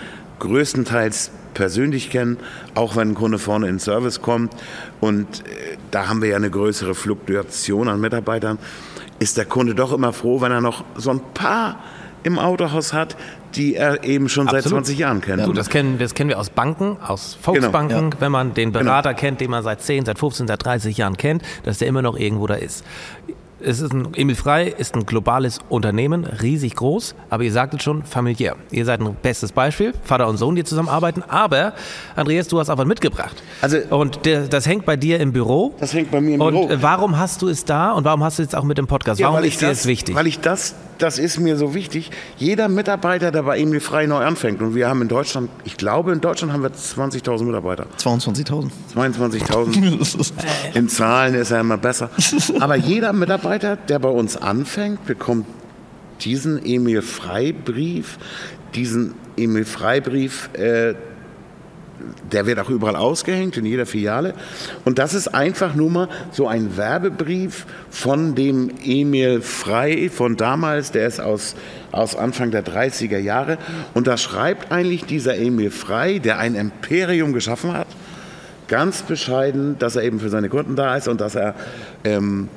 größtenteils 0.42 1.30
persönlich 1.54 2.10
kennen, 2.10 2.38
auch 2.74 2.96
wenn 2.96 3.10
ein 3.10 3.14
Kunde 3.14 3.38
vorne 3.38 3.66
in 3.68 3.74
den 3.74 3.78
Service 3.80 4.20
kommt. 4.20 4.54
Und 5.00 5.40
äh, 5.40 5.76
da 5.90 6.08
haben 6.08 6.20
wir 6.22 6.30
ja 6.30 6.36
eine 6.36 6.50
größere 6.50 6.94
Fluktuation 6.94 7.88
an 7.88 8.00
Mitarbeitern. 8.00 8.58
Ist 9.18 9.36
der 9.36 9.44
Kunde 9.44 9.74
doch 9.74 9.92
immer 9.92 10.12
froh, 10.12 10.40
wenn 10.40 10.52
er 10.52 10.60
noch 10.60 10.84
so 10.96 11.10
ein 11.10 11.20
paar 11.34 11.78
im 12.24 12.38
Autohaus 12.38 12.92
hat, 12.92 13.16
die 13.54 13.74
er 13.74 14.04
eben 14.04 14.28
schon 14.28 14.46
seit 14.46 14.58
Absolut. 14.58 14.84
20 14.86 14.98
Jahren 14.98 15.20
kennt. 15.20 15.46
Du, 15.46 15.52
das 15.52 15.68
kennen, 15.68 15.98
das 15.98 16.14
kennen 16.14 16.30
wir 16.30 16.38
aus 16.38 16.50
Banken, 16.50 16.96
aus 17.00 17.36
Volksbanken, 17.40 18.10
Genau. 18.10 18.20
wenn 18.20 18.32
man 18.32 18.54
den 18.54 18.72
Berater 18.72 19.12
kennt, 19.14 19.40
den 19.40 19.50
man 19.50 19.62
seit 19.62 19.82
10, 19.82 20.04
seit 20.04 20.18
15, 20.18 20.46
seit 20.46 20.64
30 20.64 20.96
Jahren 20.96 21.16
kennt, 21.16 21.42
dass 21.64 21.78
der 21.78 21.88
immer 21.88 22.00
noch 22.02 22.16
irgendwo 22.16 22.46
da 22.46 22.54
ist. 22.54 22.84
Es 23.64 23.80
ist 23.80 23.92
ein, 23.92 24.08
Emil 24.14 24.34
Frei 24.34 24.66
ist 24.66 24.94
ein 24.96 25.06
globales 25.06 25.60
Unternehmen, 25.68 26.24
riesig 26.24 26.74
groß, 26.76 27.14
aber 27.30 27.44
ihr 27.44 27.52
sagtet 27.52 27.82
schon, 27.82 28.02
familiär. 28.02 28.56
Ihr 28.70 28.84
seid 28.84 29.00
ein 29.00 29.16
bestes 29.22 29.52
Beispiel, 29.52 29.92
Vater 30.02 30.28
und 30.28 30.36
Sohn, 30.36 30.54
die 30.56 30.64
zusammenarbeiten, 30.64 31.22
aber 31.28 31.74
Andreas, 32.16 32.48
du 32.48 32.58
hast 32.58 32.70
auch 32.70 32.78
was 32.78 32.86
mitgebracht. 32.86 33.42
Also- 33.60 33.78
und 33.90 34.24
der, 34.26 34.48
das 34.48 34.66
hängt 34.66 34.84
bei 34.84 34.96
dir 34.96 35.20
im 35.20 35.32
Büro. 35.32 35.74
Das 35.78 35.94
hängt 35.94 36.10
bei 36.10 36.20
mir 36.20 36.34
im 36.34 36.40
und 36.40 36.52
Büro. 36.54 36.68
äh, 36.70 36.82
warum 36.82 37.18
hast 37.18 37.42
du 37.42 37.48
es 37.48 37.64
da 37.64 37.92
und 37.92 38.04
warum 38.04 38.22
hast 38.24 38.38
du 38.38 38.42
es 38.42 38.48
jetzt 38.48 38.56
auch 38.56 38.64
mit 38.64 38.78
dem 38.78 38.86
Podcast? 38.86 39.20
warum 39.22 39.36
weil 39.36 39.44
ist 39.44 39.60
dir 39.60 39.68
das 39.68 39.86
wichtig? 39.86 40.14
Weil 40.14 40.26
ich 40.26 40.40
das, 40.40 40.74
das 41.02 41.18
ist 41.18 41.38
mir 41.40 41.56
so 41.56 41.74
wichtig. 41.74 42.10
Jeder 42.38 42.68
Mitarbeiter, 42.68 43.32
der 43.32 43.42
bei 43.42 43.58
Emil 43.58 43.80
Frei 43.80 44.06
neu 44.06 44.24
anfängt, 44.24 44.62
und 44.62 44.74
wir 44.74 44.88
haben 44.88 45.02
in 45.02 45.08
Deutschland, 45.08 45.50
ich 45.64 45.76
glaube, 45.76 46.12
in 46.12 46.20
Deutschland 46.20 46.52
haben 46.52 46.62
wir 46.62 46.70
20.000 46.70 47.44
Mitarbeiter. 47.44 47.86
22.000. 47.98 48.70
22.000. 48.94 50.32
In 50.74 50.88
Zahlen 50.88 51.34
ist 51.34 51.50
er 51.50 51.60
immer 51.60 51.76
besser. 51.76 52.10
Aber 52.60 52.76
jeder 52.76 53.12
Mitarbeiter, 53.12 53.76
der 53.76 53.98
bei 53.98 54.08
uns 54.08 54.36
anfängt, 54.36 55.04
bekommt 55.06 55.46
diesen 56.20 56.64
Emil 56.64 57.02
Frei-Brief, 57.02 58.18
diesen 58.74 59.14
Emil 59.36 59.64
Frei-Brief, 59.64 60.50
äh, 60.54 60.94
der 62.30 62.46
wird 62.46 62.58
auch 62.58 62.70
überall 62.70 62.96
ausgehängt, 62.96 63.56
in 63.56 63.66
jeder 63.66 63.86
Filiale. 63.86 64.34
Und 64.84 64.98
das 64.98 65.14
ist 65.14 65.28
einfach 65.28 65.74
nur 65.74 65.90
mal 65.90 66.08
so 66.30 66.48
ein 66.48 66.76
Werbebrief 66.76 67.66
von 67.90 68.34
dem 68.34 68.70
Emil 68.84 69.40
Frei 69.40 70.10
von 70.12 70.36
damals, 70.36 70.90
der 70.92 71.06
ist 71.06 71.20
aus, 71.20 71.54
aus 71.90 72.16
Anfang 72.16 72.50
der 72.50 72.64
30er 72.64 73.18
Jahre. 73.18 73.58
Und 73.94 74.06
da 74.06 74.16
schreibt 74.16 74.72
eigentlich 74.72 75.04
dieser 75.04 75.36
Emil 75.36 75.70
Frei, 75.70 76.18
der 76.18 76.38
ein 76.38 76.54
Imperium 76.54 77.32
geschaffen 77.32 77.72
hat, 77.72 77.88
ganz 78.68 79.02
bescheiden, 79.02 79.78
dass 79.78 79.96
er 79.96 80.02
eben 80.02 80.20
für 80.20 80.28
seine 80.28 80.48
Kunden 80.48 80.76
da 80.76 80.96
ist 80.96 81.08
und 81.08 81.20
dass 81.20 81.34
er 81.34 81.54
ähm, 82.04 82.48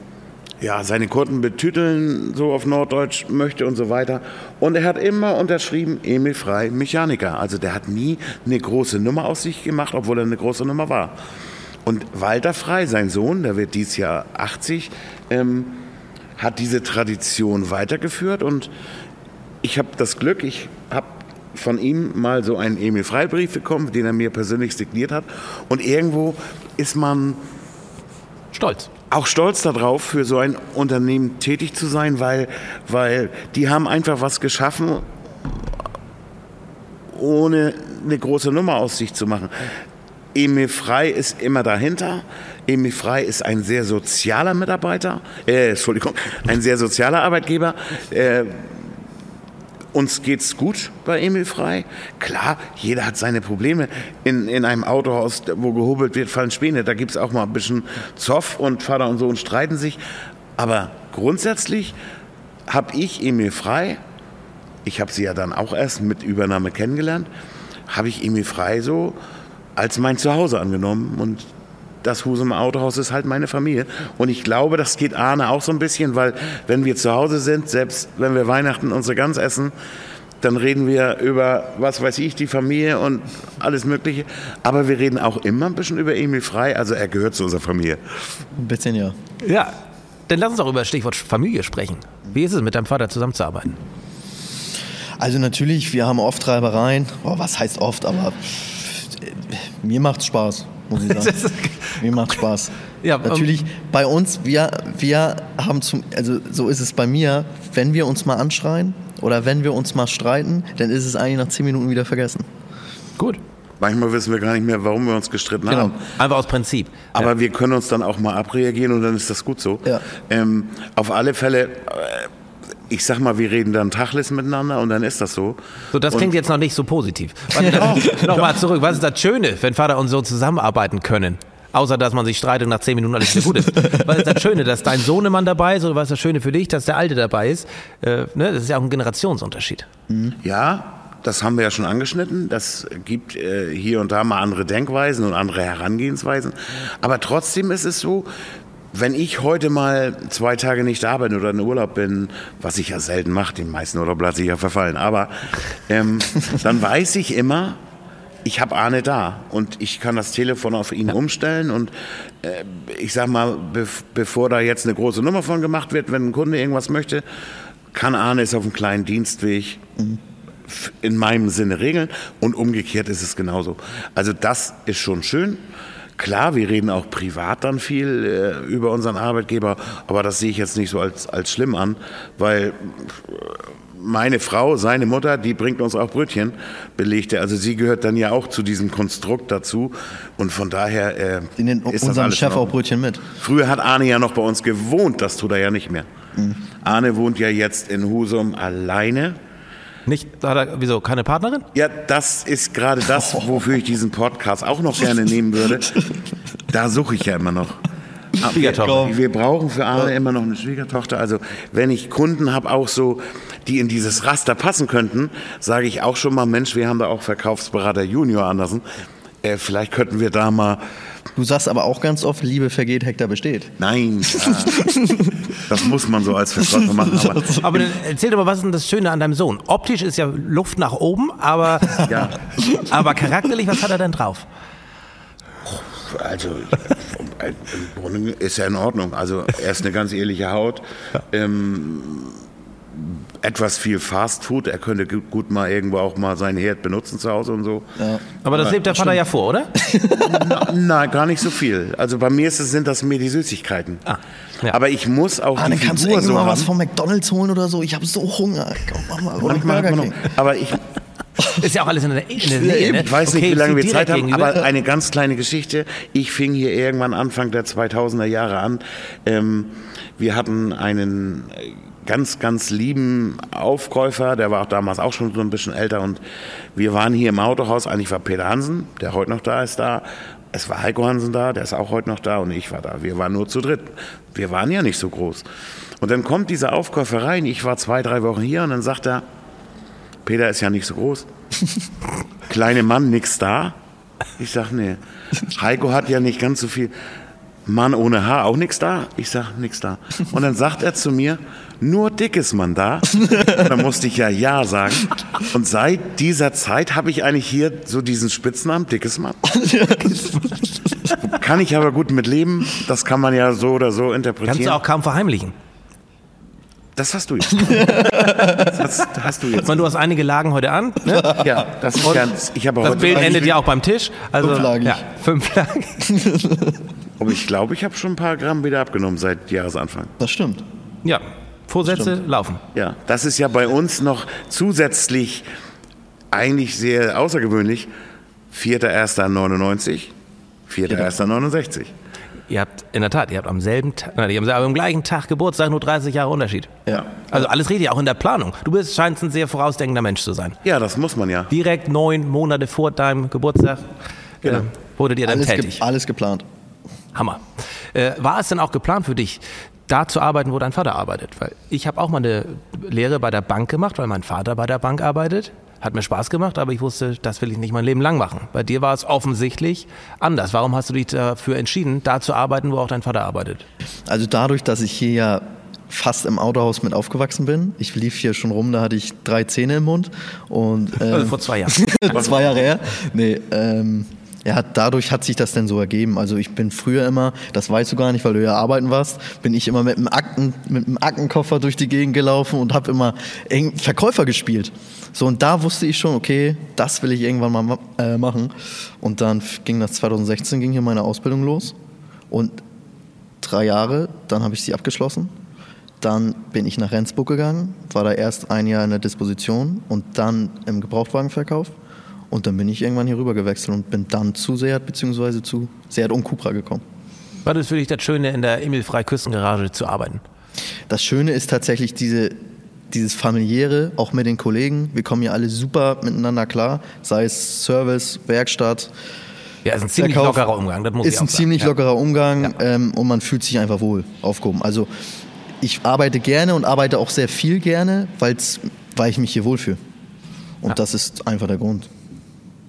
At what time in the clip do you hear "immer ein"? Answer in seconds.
85.37-85.73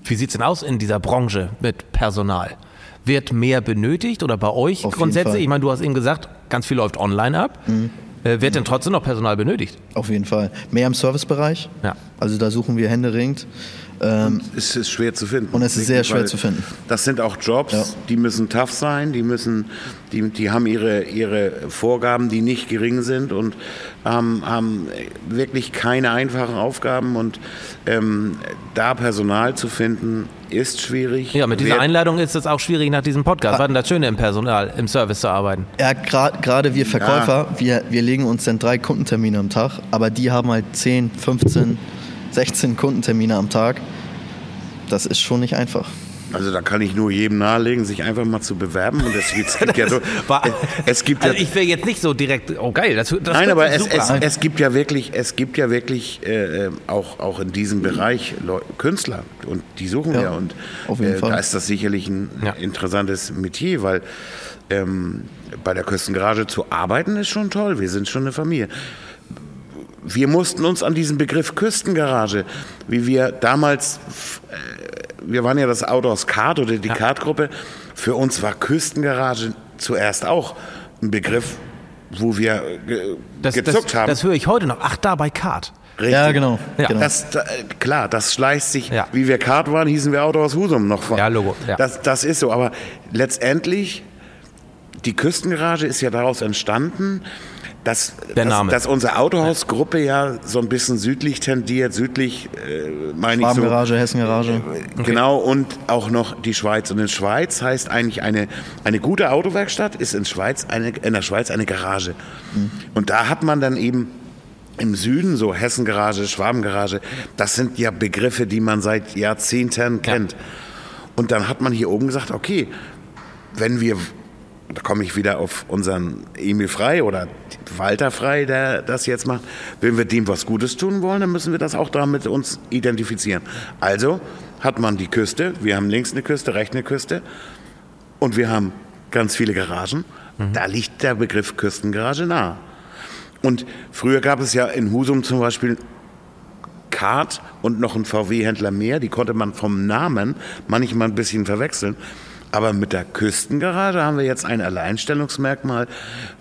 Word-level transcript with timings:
Wie 0.08 0.14
sieht 0.14 0.30
es 0.30 0.32
denn 0.34 0.42
aus 0.42 0.62
in 0.62 0.78
dieser 0.78 1.00
Branche 1.00 1.50
mit 1.60 1.92
Personal? 1.92 2.56
Wird 3.04 3.32
mehr 3.32 3.60
benötigt 3.60 4.22
oder 4.22 4.36
bei 4.36 4.50
euch 4.50 4.84
Auf 4.84 4.94
grundsätzlich? 4.94 5.42
Ich 5.42 5.48
meine, 5.48 5.60
du 5.60 5.70
hast 5.70 5.80
eben 5.80 5.94
gesagt, 5.94 6.28
ganz 6.48 6.66
viel 6.66 6.76
läuft 6.76 6.96
online 6.96 7.38
ab. 7.38 7.58
Mhm. 7.66 7.90
Äh, 8.26 8.40
wird 8.40 8.54
denn 8.54 8.64
trotzdem 8.64 8.92
noch 8.92 9.02
Personal 9.02 9.36
benötigt? 9.36 9.78
Auf 9.94 10.08
jeden 10.08 10.24
Fall. 10.24 10.50
Mehr 10.70 10.86
im 10.86 10.94
Servicebereich. 10.94 11.68
Ja. 11.82 11.94
Also 12.18 12.38
da 12.38 12.50
suchen 12.50 12.76
wir 12.76 12.88
händeringend. 12.88 13.46
Ähm, 14.00 14.40
es 14.56 14.76
ist 14.76 14.90
schwer 14.90 15.14
zu 15.14 15.26
finden. 15.26 15.54
Und 15.54 15.62
es 15.62 15.76
ist 15.76 15.86
sehr 15.86 16.04
schwer 16.04 16.26
zu 16.26 16.36
finden. 16.36 16.62
Das 16.88 17.04
sind 17.04 17.20
auch 17.20 17.36
Jobs, 17.40 17.72
ja. 17.72 17.84
die 18.08 18.16
müssen 18.16 18.48
tough 18.48 18.70
sein, 18.70 19.12
die 19.12 19.22
müssen, 19.22 19.66
die, 20.12 20.28
die 20.28 20.50
haben 20.50 20.66
ihre, 20.66 21.04
ihre 21.04 21.70
Vorgaben, 21.70 22.28
die 22.28 22.42
nicht 22.42 22.68
gering 22.68 23.02
sind 23.02 23.32
und 23.32 23.56
ähm, 24.04 24.42
haben 24.44 24.88
wirklich 25.28 25.72
keine 25.72 26.10
einfachen 26.10 26.56
Aufgaben 26.56 27.16
und 27.16 27.40
ähm, 27.86 28.36
da 28.74 28.94
Personal 28.94 29.54
zu 29.54 29.68
finden, 29.68 30.28
ist 30.50 30.80
schwierig. 30.80 31.32
Ja, 31.34 31.46
mit 31.46 31.60
dieser 31.60 31.80
Einladung 31.80 32.18
ist 32.18 32.34
es 32.34 32.46
auch 32.46 32.60
schwierig 32.60 32.90
nach 32.90 33.02
diesem 33.02 33.24
Podcast. 33.24 33.54
Was 33.54 33.58
war 33.60 33.68
denn 33.68 33.74
das 33.74 33.88
Schöne 33.88 34.06
im 34.06 34.16
Personal, 34.16 34.72
im 34.76 34.88
Service 34.88 35.20
zu 35.20 35.28
arbeiten? 35.28 35.66
Ja, 35.80 35.92
gerade 35.92 36.38
gra 36.40 36.74
wir 36.74 36.86
Verkäufer, 36.86 37.48
ja. 37.50 37.60
wir, 37.60 37.82
wir 37.90 38.02
legen 38.02 38.24
uns 38.24 38.44
dann 38.44 38.58
drei 38.58 38.78
Kundentermine 38.78 39.38
am 39.38 39.50
Tag, 39.50 39.80
aber 39.90 40.10
die 40.10 40.30
haben 40.30 40.50
halt 40.50 40.64
10, 40.72 41.10
15 41.10 41.78
16 42.36 42.76
Kundentermine 42.76 43.34
am 43.34 43.48
Tag. 43.48 43.80
Das 44.90 45.06
ist 45.06 45.20
schon 45.20 45.40
nicht 45.40 45.56
einfach. 45.56 45.88
Also 46.36 46.52
da 46.52 46.60
kann 46.60 46.82
ich 46.82 46.94
nur 46.94 47.10
jedem 47.10 47.38
nahelegen, 47.38 47.84
sich 47.84 48.02
einfach 48.02 48.24
mal 48.24 48.42
zu 48.42 48.56
bewerben. 48.56 49.00
Und 49.00 49.14
es, 49.14 49.32
es 49.46 49.58
gibt 49.58 49.76
ja, 49.76 49.88
so, 49.88 50.00
es 50.84 51.04
gibt 51.04 51.24
also 51.24 51.34
ich 51.34 51.54
will 51.54 51.62
jetzt 51.62 51.86
nicht 51.86 52.00
so 52.00 52.12
direkt, 52.12 52.52
oh 52.58 52.72
geil, 52.72 52.94
das, 52.94 53.08
das 53.08 53.34
Nein, 53.34 53.50
aber 53.50 53.70
es, 53.70 53.86
es, 53.86 54.12
es, 54.20 54.40
gibt 54.40 54.60
ja 54.60 54.74
wirklich, 54.74 55.12
es 55.14 55.34
gibt 55.34 55.56
ja 55.56 55.70
wirklich 55.70 56.20
äh, 56.26 56.68
auch, 56.86 57.18
auch 57.20 57.40
in 57.40 57.52
diesem 57.52 57.80
Bereich 57.82 58.34
Künstler 58.76 59.24
und 59.46 59.62
die 59.78 59.88
suchen 59.88 60.14
ja, 60.14 60.20
wir. 60.20 60.32
Und 60.32 60.54
äh, 61.00 61.18
da 61.20 61.38
ist 61.38 61.54
das 61.54 61.66
sicherlich 61.66 62.08
ein 62.08 62.30
ja. 62.44 62.52
interessantes 62.52 63.32
Metier, 63.32 63.82
weil 63.82 64.02
ähm, 64.68 65.22
bei 65.64 65.72
der 65.72 65.84
Küstengarage 65.84 66.46
zu 66.46 66.66
arbeiten 66.70 67.16
ist 67.16 67.28
schon 67.28 67.50
toll. 67.50 67.80
Wir 67.80 67.88
sind 67.88 68.08
schon 68.08 68.22
eine 68.22 68.32
Familie 68.32 68.68
wir 70.06 70.28
mussten 70.28 70.64
uns 70.64 70.82
an 70.82 70.94
diesen 70.94 71.18
Begriff 71.18 71.54
Küstengarage, 71.54 72.44
wie 72.86 73.06
wir 73.06 73.32
damals, 73.32 73.98
äh, 74.50 75.05
wir 75.26 75.44
waren 75.44 75.58
ja 75.58 75.66
das 75.66 75.82
Outdoors 75.82 76.26
Kart 76.26 76.58
oder 76.58 76.76
die 76.76 76.88
ja. 76.88 76.94
Kartgruppe, 76.94 77.50
für 77.94 78.14
uns 78.14 78.42
war 78.42 78.54
Küstengarage 78.54 79.52
zuerst 79.76 80.24
auch 80.24 80.56
ein 81.02 81.10
Begriff, 81.10 81.56
wo 82.10 82.38
wir 82.38 82.62
ge 82.86 83.16
das, 83.42 83.54
gezuckt 83.54 83.86
das, 83.86 83.94
haben. 83.94 84.08
Das 84.08 84.22
höre 84.22 84.32
ich 84.32 84.46
heute 84.46 84.66
noch. 84.66 84.78
Ach, 84.80 84.96
da 84.96 85.14
bei 85.14 85.30
Kart. 85.30 85.72
Richtig. 85.98 86.12
Ja, 86.12 86.30
genau. 86.30 86.58
Ja. 86.76 86.88
genau. 86.88 87.00
Das, 87.00 87.30
da, 87.30 87.44
klar, 87.78 88.08
das 88.08 88.34
schleicht 88.34 88.66
sich, 88.66 88.90
ja. 88.90 89.06
wie 89.12 89.28
wir 89.28 89.38
Kart 89.38 89.70
waren, 89.72 89.88
hießen 89.88 90.12
wir 90.12 90.24
Outdoors 90.24 90.54
Husum 90.54 90.88
noch 90.88 91.02
vor. 91.02 91.18
Ja, 91.18 91.28
Logo. 91.28 91.56
Ja. 91.66 91.76
Das, 91.76 92.02
das 92.02 92.22
ist 92.24 92.40
so, 92.40 92.52
aber 92.52 92.70
letztendlich, 93.12 94.02
die 95.04 95.16
Küstengarage 95.16 95.86
ist 95.86 96.00
ja 96.02 96.10
daraus 96.10 96.42
entstanden, 96.42 97.22
dass, 97.86 98.14
dass, 98.34 98.66
dass, 98.66 98.86
unsere 98.86 99.16
Autohausgruppe 99.16 100.02
ja 100.02 100.38
so 100.44 100.58
ein 100.58 100.68
bisschen 100.68 100.98
südlich 100.98 101.38
tendiert, 101.38 101.94
südlich 101.94 102.48
äh, 102.66 103.12
meine 103.14 103.42
ich 103.42 103.48
so. 103.50 103.62
Garage, 103.62 103.96
Hessengarage. 103.96 104.60
Äh, 104.98 105.02
genau, 105.04 105.36
und 105.36 105.66
auch 105.86 106.10
noch 106.10 106.42
die 106.42 106.52
Schweiz. 106.52 106.90
Und 106.90 106.98
in 106.98 107.06
Schweiz 107.06 107.62
heißt 107.62 107.88
eigentlich 107.88 108.24
eine, 108.24 108.48
eine 108.82 108.98
gute 108.98 109.30
Autowerkstatt 109.30 109.94
ist 109.94 110.14
in, 110.14 110.24
Schweiz 110.24 110.66
eine, 110.68 110.88
in 110.88 111.12
der 111.12 111.22
Schweiz 111.22 111.52
eine 111.52 111.64
Garage. 111.64 112.16
Mhm. 112.54 112.72
Und 112.94 113.08
da 113.08 113.28
hat 113.28 113.44
man 113.44 113.60
dann 113.60 113.76
eben 113.76 114.10
im 114.78 114.96
Süden, 114.96 115.36
so 115.36 115.54
Hessengarage, 115.54 116.26
Schwabengarage, 116.26 117.00
das 117.36 117.54
sind 117.54 117.78
ja 117.78 117.92
Begriffe, 117.92 118.48
die 118.48 118.60
man 118.60 118.82
seit 118.82 119.14
Jahrzehnten 119.14 120.02
kennt. 120.02 120.32
Ja. 120.32 120.38
Und 121.14 121.30
dann 121.30 121.48
hat 121.48 121.60
man 121.60 121.72
hier 121.72 121.88
oben 121.88 122.08
gesagt, 122.08 122.32
okay, 122.32 122.66
wenn 123.54 123.80
wir 123.80 123.96
da 124.74 124.82
komme 124.82 125.04
ich 125.04 125.16
wieder 125.16 125.38
auf 125.38 125.64
unseren 125.68 126.24
Emil 126.36 126.68
Frei 126.68 127.02
oder 127.02 127.28
Walter 127.76 128.10
Frei, 128.10 128.44
der 128.44 128.82
das 128.82 129.06
jetzt 129.06 129.26
macht. 129.26 129.42
Wenn 129.80 129.96
wir 129.96 130.04
dem 130.04 130.26
was 130.26 130.46
Gutes 130.46 130.76
tun 130.76 131.02
wollen, 131.02 131.20
dann 131.20 131.30
müssen 131.30 131.52
wir 131.52 131.58
das 131.58 131.74
auch 131.74 131.88
damit 131.88 132.26
uns 132.26 132.58
identifizieren. 132.70 133.42
Also 133.80 134.20
hat 134.60 134.78
man 134.78 134.96
die 134.96 135.06
Küste, 135.06 135.54
wir 135.60 135.76
haben 135.76 135.88
links 135.88 136.12
eine 136.12 136.22
Küste, 136.22 136.54
rechts 136.54 136.74
eine 136.74 136.82
Küste 136.82 137.22
und 138.18 138.36
wir 138.36 138.50
haben 138.50 138.72
ganz 139.10 139.36
viele 139.36 139.54
Garagen. 139.54 140.04
Mhm. 140.38 140.52
Da 140.52 140.66
liegt 140.66 141.02
der 141.02 141.14
Begriff 141.14 141.56
Küstengarage 141.56 142.26
nah. 142.26 142.56
Und 143.42 143.66
früher 143.92 144.20
gab 144.20 144.40
es 144.40 144.54
ja 144.54 144.66
in 144.66 144.92
Husum 144.92 145.22
zum 145.22 145.38
Beispiel 145.38 145.76
Kart 146.90 147.42
und 147.62 147.78
noch 147.78 147.94
einen 147.94 148.06
VW-Händler 148.06 148.70
mehr. 148.70 149.00
Die 149.00 149.08
konnte 149.08 149.34
man 149.34 149.52
vom 149.52 149.86
Namen 149.86 150.34
manchmal 150.66 151.08
ein 151.08 151.14
bisschen 151.14 151.44
verwechseln. 151.44 151.94
Aber 152.52 152.72
mit 152.72 152.92
der 152.92 153.04
Küstengarage 153.04 154.02
haben 154.02 154.18
wir 154.18 154.24
jetzt 154.24 154.44
ein 154.44 154.60
Alleinstellungsmerkmal, 154.60 155.88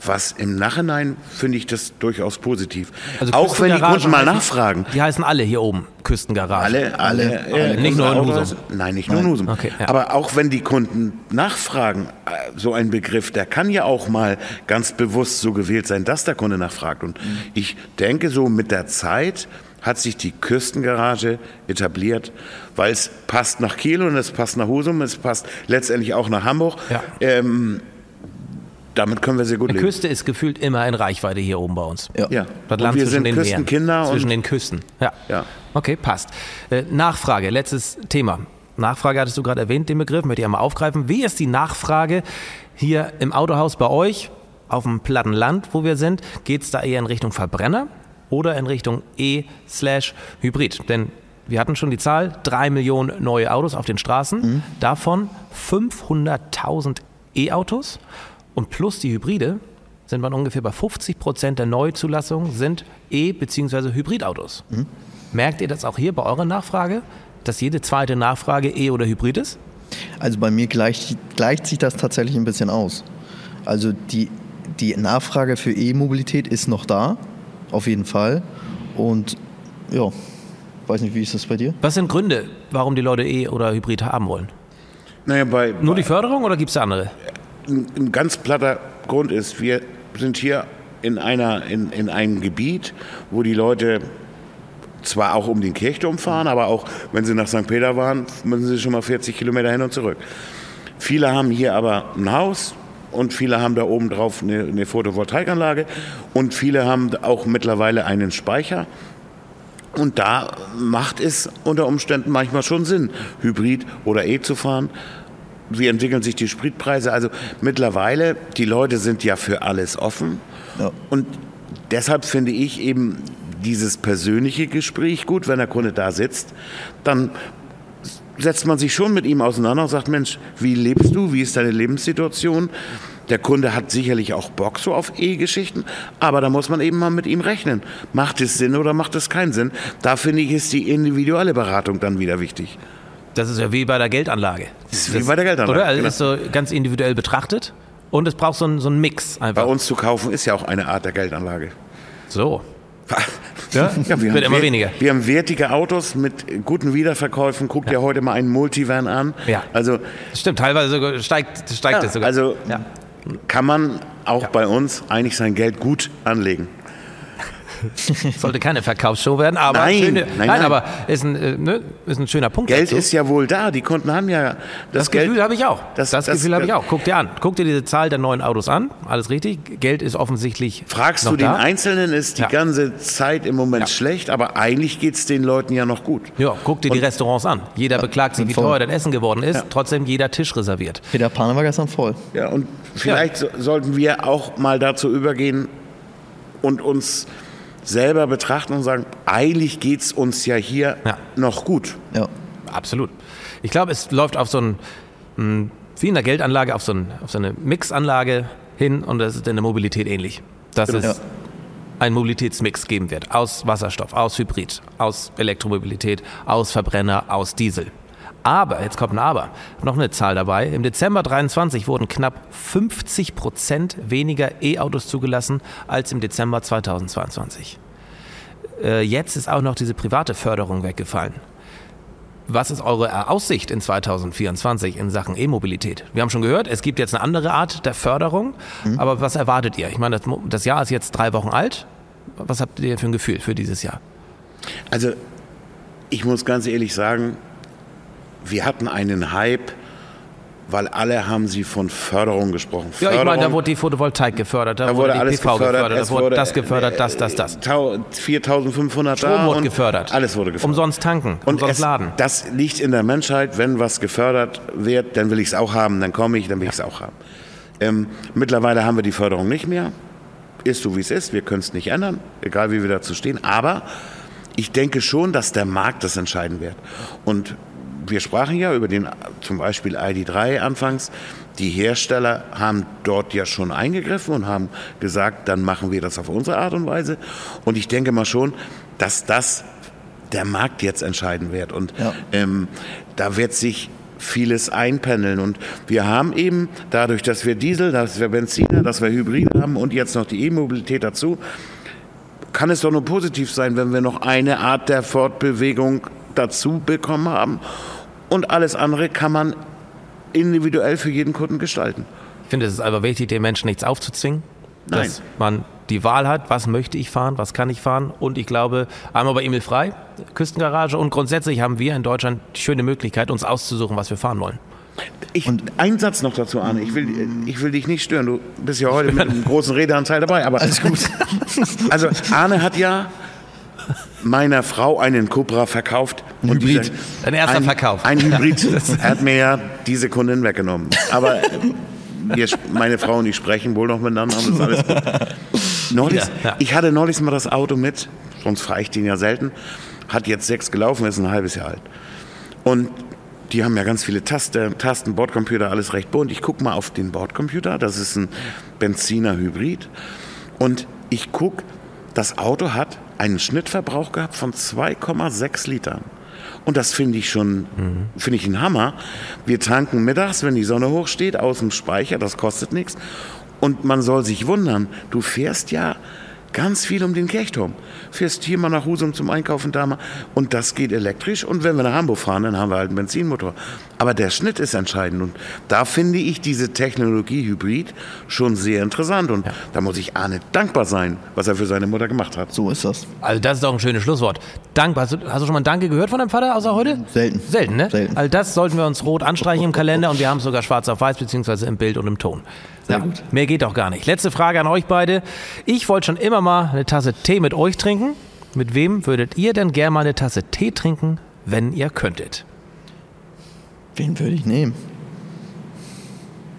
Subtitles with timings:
[0.03, 2.91] was im Nachhinein finde ich das durchaus positiv.
[3.19, 4.85] Also auch wenn die Kunden mal nachfragen.
[4.93, 6.63] Die heißen alle hier oben Küstengarage.
[6.63, 8.57] Alle, alle, alle, alle nicht nur in Husum.
[8.69, 9.49] Nein, nicht nur in Husum.
[9.49, 9.89] Okay, ja.
[9.89, 14.37] Aber auch wenn die Kunden nachfragen, äh, so ein Begriff, der kann ja auch mal
[14.67, 17.03] ganz bewusst so gewählt sein, dass der Kunde nachfragt.
[17.03, 17.19] Und
[17.53, 19.47] ich denke so mit der Zeit
[19.85, 22.31] hat sich die Küstengarage etabliert,
[22.75, 26.43] weil es passt nach Kiel und es passt nach Husum, es passt letztendlich auch nach
[26.43, 26.77] Hamburg.
[26.89, 27.03] Ja.
[27.19, 27.81] Ähm,
[28.95, 29.85] damit können wir sehr gut Die leben.
[29.85, 32.09] Küste ist gefühlt immer in Reichweite hier oben bei uns.
[32.17, 32.27] Ja.
[32.31, 32.45] ja.
[32.67, 34.05] Das Land wir zwischen sind Küstenkinder.
[34.05, 34.79] Zwischen den Küsten.
[34.99, 35.13] Ja.
[35.27, 35.45] ja.
[35.73, 36.29] Okay, passt.
[36.71, 38.39] Äh, Nachfrage, letztes Thema.
[38.77, 41.07] Nachfrage hattest du gerade erwähnt, den Begriff, möchte ich einmal aufgreifen.
[41.07, 42.23] Wie ist die Nachfrage
[42.73, 44.31] hier im Autohaus bei euch,
[44.67, 46.21] auf dem platten Land, wo wir sind?
[46.43, 47.87] Geht es da eher in Richtung Verbrenner
[48.35, 50.89] oder in Richtung E-Hybrid.
[50.89, 51.11] Denn
[51.47, 54.63] wir hatten schon die Zahl, drei Millionen neue Autos auf den Straßen, mhm.
[54.79, 55.29] davon
[55.69, 56.97] 500.000
[57.35, 57.99] E-Autos
[58.55, 59.59] und plus die Hybride
[60.07, 63.93] sind wir ungefähr bei 50 Prozent der Neuzulassungen sind E- bzw.
[63.93, 64.63] Hybridautos.
[64.69, 64.85] Mhm.
[65.33, 67.01] Merkt ihr das auch hier bei eurer Nachfrage,
[67.43, 69.57] dass jede zweite Nachfrage E- oder Hybrid ist?
[70.19, 73.03] Also bei mir gleicht, gleicht sich das tatsächlich ein bisschen aus.
[73.65, 74.29] Also die,
[74.79, 77.17] die Nachfrage für E-Mobilität ist noch da,
[77.71, 78.41] auf jeden Fall.
[78.95, 79.37] Und
[79.91, 80.11] ja,
[80.87, 81.73] weiß nicht, wie ist das bei dir?
[81.81, 84.49] Was sind Gründe, warum die Leute E- oder Hybrid haben wollen?
[85.25, 87.11] Naja, bei, Nur die Förderung oder gibt es andere?
[87.67, 89.81] Ein, ein, ganz platter Grund ist, wir
[90.17, 90.65] sind hier
[91.01, 92.93] in, einer, in, in einem Gebiet,
[93.31, 94.01] wo die Leute
[95.01, 97.67] zwar auch um den Kirchturm fahren, aber auch wenn sie nach St.
[97.67, 100.17] Peter waren, müssen sie schon mal 40 Kilometer hin und zurück.
[100.97, 102.75] Viele haben hier aber ein Haus,
[103.15, 105.85] und viele haben da oben drauf eine, eine Photovoltaikanlage
[106.33, 108.87] und viele haben auch mittlerweile einen Speicher.
[109.97, 113.11] Und da macht es unter Umständen manchmal schon Sinn,
[113.41, 114.89] Hybrid oder E zu fahren.
[115.69, 117.11] Wie entwickeln sich die Spritpreise?
[117.11, 117.29] Also
[117.61, 120.41] mittlerweile, die Leute sind ja für alles offen.
[120.77, 120.91] Ja.
[121.09, 121.25] Und
[121.91, 123.23] deshalb finde ich eben
[123.63, 126.53] dieses persönliche Gespräch gut, wenn der Kunde da sitzt,
[127.03, 127.31] dann
[128.37, 131.33] setzt man sich schon mit ihm auseinander und sagt, Mensch, wie lebst du?
[131.33, 132.69] Wie ist deine Lebenssituation?
[133.29, 135.83] Der Kunde hat sicherlich auch Bock so auf E-Geschichten,
[136.19, 137.81] aber da muss man eben mal mit ihm rechnen.
[138.13, 139.71] Macht es Sinn oder macht es keinen Sinn?
[140.01, 142.77] Da finde ich, ist die individuelle Beratung dann wieder wichtig.
[143.33, 144.67] Das ist ja wie bei der Geldanlage.
[144.91, 145.79] Das ist wie bei der Geldanlage.
[145.79, 145.85] Oder?
[145.87, 146.07] Also genau.
[146.07, 147.73] ist so ganz individuell betrachtet.
[148.11, 149.63] Und es braucht so einen, so einen Mix einfach.
[149.63, 151.71] Bei uns zu kaufen ist ja auch eine Art der Geldanlage.
[152.29, 152.61] So.
[153.71, 154.89] Ja, wir Wird haben immer weniger.
[154.99, 157.67] Wir haben wertige Autos mit guten Wiederverkäufen.
[157.67, 159.33] Guck dir heute mal einen Multivan an.
[159.47, 159.63] Ja.
[159.73, 159.99] Also,
[160.33, 162.27] Stimmt, teilweise sogar steigt, steigt ja, es sogar.
[162.27, 162.79] also ja.
[163.47, 166.67] kann man auch bei uns eigentlich sein Geld gut anlegen.
[168.39, 170.61] Sollte keine Verkaufsshow werden, aber Nein, schöne, nein, nein, nein.
[170.61, 172.69] aber ist ein, äh, ne, ist ein schöner Punkt.
[172.69, 172.95] Geld dazu.
[172.97, 173.71] ist ja wohl da.
[173.71, 174.57] Die Kunden haben ja das,
[174.91, 175.27] das Geld.
[175.27, 175.79] Gefühl habe ich auch.
[175.95, 176.83] Das- Das, das- Gefühl habe ich auch.
[176.87, 177.29] Guck dir an.
[177.39, 178.91] Guck dir diese Zahl der neuen Autos an.
[179.07, 179.79] Alles richtig.
[179.79, 180.83] Geld ist offensichtlich.
[180.87, 181.55] Fragst noch du den da.
[181.55, 182.47] Einzelnen, ist die Ja.
[182.47, 183.87] ganze Zeit im Moment Ja.
[183.87, 186.21] schlecht, aber eigentlich geht es den Leuten ja noch gut.
[186.37, 187.61] Ja, guck dir die Restaurants an.
[187.75, 188.63] Jeder beklagt sich, wie voll.
[188.63, 189.55] teuer das Essen geworden ist.
[189.57, 189.63] Ja.
[189.69, 191.01] Trotzdem jeder Tisch reserviert.
[191.11, 192.15] Peter Pan war gestern voll.
[192.33, 195.67] Ja, und vielleicht so, sollten wir auch mal dazu übergehen
[196.61, 197.27] und uns
[197.87, 201.17] selber betrachten und sagen, eigentlich geht es uns ja hier Ja.
[201.35, 201.95] noch gut.
[202.13, 202.27] Ja.
[202.71, 203.09] Absolut.
[203.61, 204.79] Ich glaube, es läuft auf so ein,
[205.37, 205.69] mh,
[205.99, 209.47] wie in der Geldanlage, auf so, ein, auf so eine Mixanlage hin und das ist
[209.47, 210.41] in der Mobilität ähnlich.
[210.73, 211.09] Dass Genau.
[211.11, 211.21] es
[211.99, 213.31] einen Mobilitätsmix geben wird.
[213.31, 217.87] Aus Wasserstoff, aus Hybrid, aus Elektromobilität, aus Verbrenner, aus Diesel.
[218.45, 219.49] Aber, jetzt kommt ein Aber,
[219.81, 220.67] noch eine Zahl dabei.
[220.67, 227.79] Im Dezember 23 wurden knapp 50 Prozent weniger E-Autos zugelassen als im Dezember 2022.
[228.83, 231.33] Äh, jetzt ist auch noch diese private Förderung weggefallen.
[232.47, 236.05] Was ist eure Aussicht in 2024 in Sachen E-Mobilität?
[236.13, 238.53] Wir haben schon gehört, es gibt jetzt eine andere Art der Förderung,
[238.97, 239.89] aber was erwartet ihr?
[239.89, 241.87] Ich meine, das, das Jahr ist jetzt drei Wochen alt.
[242.37, 243.99] Was habt ihr für ein Gefühl für dieses Jahr?
[244.91, 245.13] Also
[246.11, 247.37] ich muss ganz ehrlich sagen,
[248.45, 249.71] wir hatten einen Hype,
[250.67, 252.87] weil alle haben sie von Förderung gesprochen.
[252.99, 255.39] Ja, ich meine, da Förderung- wurde die Photovoltaik gefördert, da, Da wurde wurde die alles
[255.39, 257.59] PV gefördert, gefördert, da wurde wurde, das gefördert, das, das, das.
[257.59, 260.11] Tau- 4500 da Strom wurde und gefördert.
[260.13, 260.69] Alles wurde gefördert.
[260.69, 262.11] Umsonst tanken, Und umsonst es, laden.
[262.17, 263.57] das liegt in der Menschheit.
[263.59, 266.01] Wenn was gefördert wird, dann will ich es auch haben.
[266.01, 267.13] Dann komme ich, dann will ich es auch haben.
[267.79, 269.91] Ähm, mittlerweile haben wir die Förderung nicht mehr.
[270.63, 271.31] Ist so, wie es ist.
[271.31, 273.43] Wir können es nicht ändern, egal wie wir dazu stehen.
[273.43, 273.83] Aber
[274.55, 276.75] ich denke schon, dass der Markt das entscheiden wird.
[277.23, 277.55] Und
[278.09, 279.07] wir sprachen ja über den
[279.41, 281.11] zum Beispiel ID3 anfangs.
[281.59, 286.29] Die Hersteller haben dort ja schon eingegriffen und haben gesagt, dann machen wir das auf
[286.29, 287.17] unsere Art und Weise.
[287.63, 288.53] Und ich denke mal schon,
[288.97, 289.63] dass das
[290.31, 291.71] der Markt jetzt entscheiden wird.
[291.71, 292.13] Und Ja.
[292.31, 292.67] ähm,
[293.15, 295.39] da wird sich vieles einpendeln.
[295.39, 299.75] Und wir haben eben dadurch, dass wir Diesel, dass wir Benziner, dass wir Hybride haben
[299.77, 301.37] und jetzt noch die E-Mobilität dazu,
[302.53, 307.29] kann es doch nur positiv sein, wenn wir noch eine Art der Fortbewegung dazu bekommen
[307.29, 307.59] haben.
[308.29, 309.55] Und alles andere kann man
[310.33, 312.05] individuell für jeden Kunden gestalten.
[312.43, 314.43] Ich finde, es ist aber wichtig, den Menschen nichts aufzuzwingen.
[314.87, 315.03] Nein.
[315.03, 318.11] Dass man die Wahl hat, was möchte ich fahren, was kann ich fahren.
[318.19, 319.93] Und ich glaube, einmal bei Emil Frei,
[320.33, 324.39] Küstengarage und grundsätzlich haben wir in Deutschland die schöne Möglichkeit, uns auszusuchen, was wir fahren
[324.39, 324.59] wollen.
[325.33, 326.81] Ich, ein Satz noch dazu, Arne.
[326.81, 327.07] Ich will,
[327.45, 328.25] ich will dich nicht stören.
[328.25, 330.45] Du bist ja heute mit einem großen Redeanteil dabei.
[330.45, 330.99] Aber Alles gut.
[331.89, 333.11] Also Arne hat ja
[334.25, 336.23] meiner Frau einen Cobra verkauft.
[336.41, 336.91] Und Hybrid.
[337.23, 338.03] Dein erster ein, Verkauf.
[338.03, 338.67] Ein Hybrid.
[339.01, 340.89] er hat mir ja diese Kundin weggenommen.
[341.11, 341.41] Aber
[342.33, 345.03] wir, meine Frau und ich sprechen wohl noch miteinander und ist alles gut.
[345.91, 346.55] Neulich, Ja, ja.
[346.57, 348.09] Ich hatte neulich mal das Auto mit,
[348.43, 349.51] sonst fahre ich den ja selten.
[350.09, 351.81] Hat jetzt sechs gelaufen, ist ein halbes Jahr alt.
[352.63, 352.89] Und
[353.51, 356.31] die haben ja ganz viele Taste, Tasten, Bordcomputer, alles recht bunt.
[356.31, 358.29] Ich gucke mal auf den Bordcomputer, das ist ein
[358.79, 359.87] Benziner Hybrid.
[360.57, 361.63] Und ich gucke,
[362.15, 366.01] das Auto hat einen Schnittverbrauch gehabt von 2,6 Litern.
[366.65, 367.67] Und das finde ich schon,
[368.17, 368.95] finde ich ein Hammer.
[369.45, 372.97] Wir tanken mittags, wenn die Sonne hochsteht, aus dem Speicher, das kostet nichts.
[373.61, 375.95] Und man soll sich wundern, du fährst ja
[376.53, 377.73] ganz viel um den Kirchturm.
[378.15, 379.97] Fährst hier mal nach Husum zum Einkaufen, da mal.
[380.33, 381.43] Und das geht elektrisch.
[381.43, 383.53] Und wenn wir nach Hamburg fahren, dann haben wir halt einen Benzinmotor.
[383.97, 385.21] Aber der Schnitt ist entscheidend.
[385.21, 385.35] Und
[385.67, 387.93] da finde ich diese Technologie Hybrid
[388.27, 389.31] schon sehr interessant.
[389.31, 392.53] Und da muss ich Arne dankbar sein, was er für seine Mutter gemacht hat.
[392.53, 393.05] So ist das.
[393.21, 394.39] Also das ist doch ein schönes Schlusswort.
[394.73, 395.03] Dankbar.
[395.03, 396.99] Hast du, hast du schon mal ein Danke gehört von deinem Vater außer heute?
[397.13, 397.41] Selten.
[397.49, 397.89] Selten, ne?
[397.89, 398.17] Selten.
[398.17, 400.89] Also das sollten wir uns rot anstreichen im Kalender und wir haben es sogar schwarz
[400.89, 402.41] auf weiß, beziehungsweise im Bild und im Ton.
[402.87, 403.23] Sehr gut.
[403.31, 404.05] Mehr geht doch gar nicht.
[404.05, 405.23] Letzte Frage an euch beide.
[405.65, 408.15] Ich wollte schon immer mal eine Tasse Tee mit euch trinken.
[408.53, 412.45] Mit wem würdet ihr denn gerne mal eine Tasse Tee trinken, wenn ihr könntet?
[413.95, 414.73] Wen würde ich nehmen?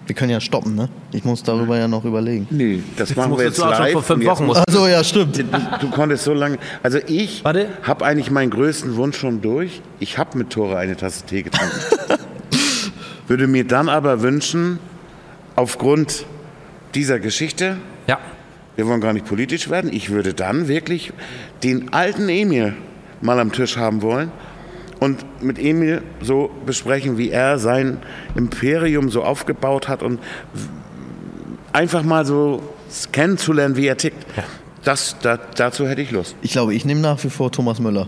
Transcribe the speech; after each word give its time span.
Wir 0.05 0.15
können 0.15 0.31
ja 0.31 0.39
stoppen, 0.39 0.75
ne? 0.75 0.87
Ich 1.11 1.25
muss 1.25 1.43
darüber 1.43 1.77
ja 1.77 1.87
noch 1.89 2.05
überlegen. 2.05 2.47
Nee, 2.49 2.81
das 2.95 3.09
machen 3.15 3.31
wir 3.31 3.45
musstest 3.45 3.49
jetzt 3.49 3.59
du 3.59 3.63
auch 3.69 3.73
schon 3.75 3.83
live. 3.85 3.91
vor 3.93 4.03
fünf 4.03 4.25
Wochen 4.25 4.45
muss- 4.45 4.57
Also 4.65 4.87
ja, 4.87 5.03
stimmt. 5.03 5.37
Du, 5.37 5.43
du 5.81 5.89
konntest 5.89 6.23
so 6.23 6.33
lange. 6.33 6.59
Also 6.81 6.99
ich 7.07 7.43
habe 7.43 8.05
eigentlich 8.05 8.31
meinen 8.31 8.49
größten 8.49 8.95
Wunsch 8.95 9.17
schon 9.17 9.41
durch. 9.41 9.81
Ich 9.99 10.17
habe 10.17 10.37
mit 10.37 10.49
Tore 10.49 10.77
eine 10.77 10.95
Tasse 10.95 11.25
Tee 11.25 11.43
getrunken. 11.43 11.75
Würde 13.27 13.47
mir 13.47 13.65
dann 13.67 13.89
aber 13.89 14.21
wünschen, 14.21 14.79
aufgrund 15.57 16.25
dieser 16.95 17.19
Geschichte, 17.19 17.77
Ja. 18.07 18.17
wir 18.77 18.87
wollen 18.87 19.01
gar 19.01 19.11
nicht 19.11 19.25
politisch 19.25 19.69
werden, 19.69 19.91
ich 19.91 20.09
würde 20.09 20.33
dann 20.33 20.69
wirklich 20.69 21.11
den 21.63 21.91
alten 21.93 22.29
Emil 22.29 22.75
mal 23.21 23.39
am 23.39 23.51
Tisch 23.51 23.75
haben 23.75 24.01
wollen 24.01 24.31
und 24.99 25.43
mit 25.43 25.59
Emil 25.59 26.03
so 26.21 26.49
besprechen, 26.65 27.17
wie 27.17 27.29
er 27.31 27.57
sein 27.59 27.97
Imperium 28.35 29.09
so 29.09 29.23
aufgebaut 29.23 29.87
hat 29.89 30.01
und 30.03 30.19
einfach 31.73 32.03
mal 32.03 32.25
so 32.25 32.61
kennenzulernen, 33.11 33.75
wie 33.75 33.87
er 33.87 33.97
tickt. 33.97 34.25
Das, 34.83 35.17
da, 35.21 35.37
dazu 35.37 35.87
hätte 35.87 36.01
ich 36.01 36.11
Lust. 36.11 36.35
Ich 36.41 36.51
glaube, 36.51 36.73
ich 36.73 36.85
nehme 36.85 37.01
nach 37.01 37.21
wie 37.23 37.29
vor 37.29 37.51
Thomas 37.51 37.79
Müller. 37.79 38.07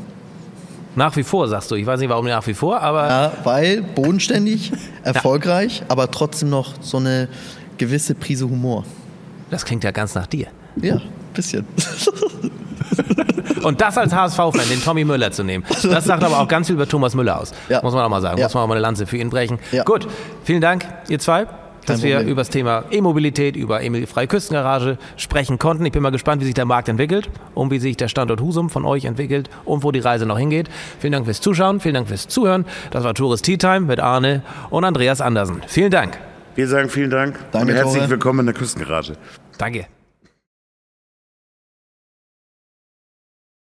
Nach 0.95 1.15
wie 1.15 1.23
vor, 1.23 1.47
sagst 1.47 1.71
du. 1.71 1.75
Ich 1.75 1.85
weiß 1.85 1.99
nicht, 1.99 2.09
warum 2.09 2.25
nach 2.25 2.45
wie 2.47 2.53
vor, 2.53 2.81
aber 2.81 3.07
Ja, 3.07 3.31
weil 3.43 3.81
bodenständig, 3.81 4.71
erfolgreich, 5.03 5.83
aber 5.87 6.09
trotzdem 6.11 6.49
noch 6.49 6.73
so 6.81 6.97
eine 6.97 7.29
gewisse 7.77 8.15
Prise 8.15 8.49
Humor. 8.49 8.83
das 9.49 9.65
klingt 9.65 9.83
ja 9.83 9.91
ganz 9.91 10.15
nach 10.15 10.27
dir. 10.27 10.47
Ja, 10.81 10.99
bisschen. 11.33 11.65
Und 13.63 13.81
das 13.81 13.97
als 13.97 14.13
HSV-Fan, 14.13 14.69
den 14.69 14.81
Tommy 14.83 15.03
Müller 15.03 15.31
zu 15.31 15.43
nehmen, 15.43 15.65
das 15.83 16.05
sagt 16.05 16.23
aber 16.23 16.39
auch 16.39 16.47
ganz 16.47 16.67
viel 16.67 16.75
über 16.75 16.87
Thomas 16.87 17.13
Müller 17.13 17.39
aus. 17.39 17.51
Ja. 17.67 17.81
Muss 17.81 17.93
man 17.93 18.03
auch 18.05 18.09
mal 18.09 18.21
sagen. 18.21 18.37
Ja. 18.37 18.45
Muss 18.45 18.53
man 18.53 18.63
auch 18.63 18.67
mal 18.67 18.75
eine 18.75 18.81
Lanze 18.81 19.05
für 19.05 19.17
ihn 19.17 19.29
brechen. 19.29 19.59
Ja. 19.71 19.83
Gut, 19.83 20.07
vielen 20.43 20.61
Dank, 20.61 20.85
ihr 21.09 21.19
zwei. 21.19 21.45
Dass 21.85 22.03
wir 22.03 22.21
über 22.21 22.41
das 22.41 22.49
Thema 22.49 22.83
E-Mobilität, 22.91 23.55
über 23.55 23.81
Emil 23.81 24.05
Freie 24.07 24.27
Küstengarage 24.27 24.97
sprechen 25.17 25.57
konnten. 25.57 25.85
Ich 25.85 25.91
bin 25.91 26.03
mal 26.03 26.11
gespannt, 26.11 26.41
wie 26.41 26.45
sich 26.45 26.53
der 26.53 26.65
Markt 26.65 26.87
entwickelt 26.89 27.29
und 27.55 27.71
wie 27.71 27.79
sich 27.79 27.97
der 27.97 28.07
Standort 28.07 28.41
Husum 28.41 28.69
von 28.69 28.85
euch 28.85 29.05
entwickelt 29.05 29.49
und 29.65 29.83
wo 29.83 29.91
die 29.91 29.99
Reise 29.99 30.25
noch 30.25 30.37
hingeht. 30.37 30.69
Vielen 30.99 31.13
Dank 31.13 31.25
fürs 31.25 31.41
Zuschauen, 31.41 31.79
vielen 31.79 31.95
Dank 31.95 32.07
fürs 32.07 32.27
Zuhören. 32.27 32.65
Das 32.91 33.03
war 33.03 33.13
Tourist 33.13 33.45
Tea 33.45 33.57
Time 33.57 33.81
mit 33.81 33.99
Arne 33.99 34.43
und 34.69 34.83
Andreas 34.83 35.21
Andersen. 35.21 35.61
Vielen 35.67 35.91
Dank. 35.91 36.17
Wir 36.55 36.67
sagen 36.67 36.89
vielen 36.89 37.09
Dank 37.09 37.39
Danke, 37.51 37.71
und 37.71 37.75
herzlich 37.75 37.97
Tore. 37.99 38.09
willkommen 38.09 38.41
in 38.41 38.45
der 38.47 38.55
Küstengarage. 38.55 39.13
Danke. 39.57 39.98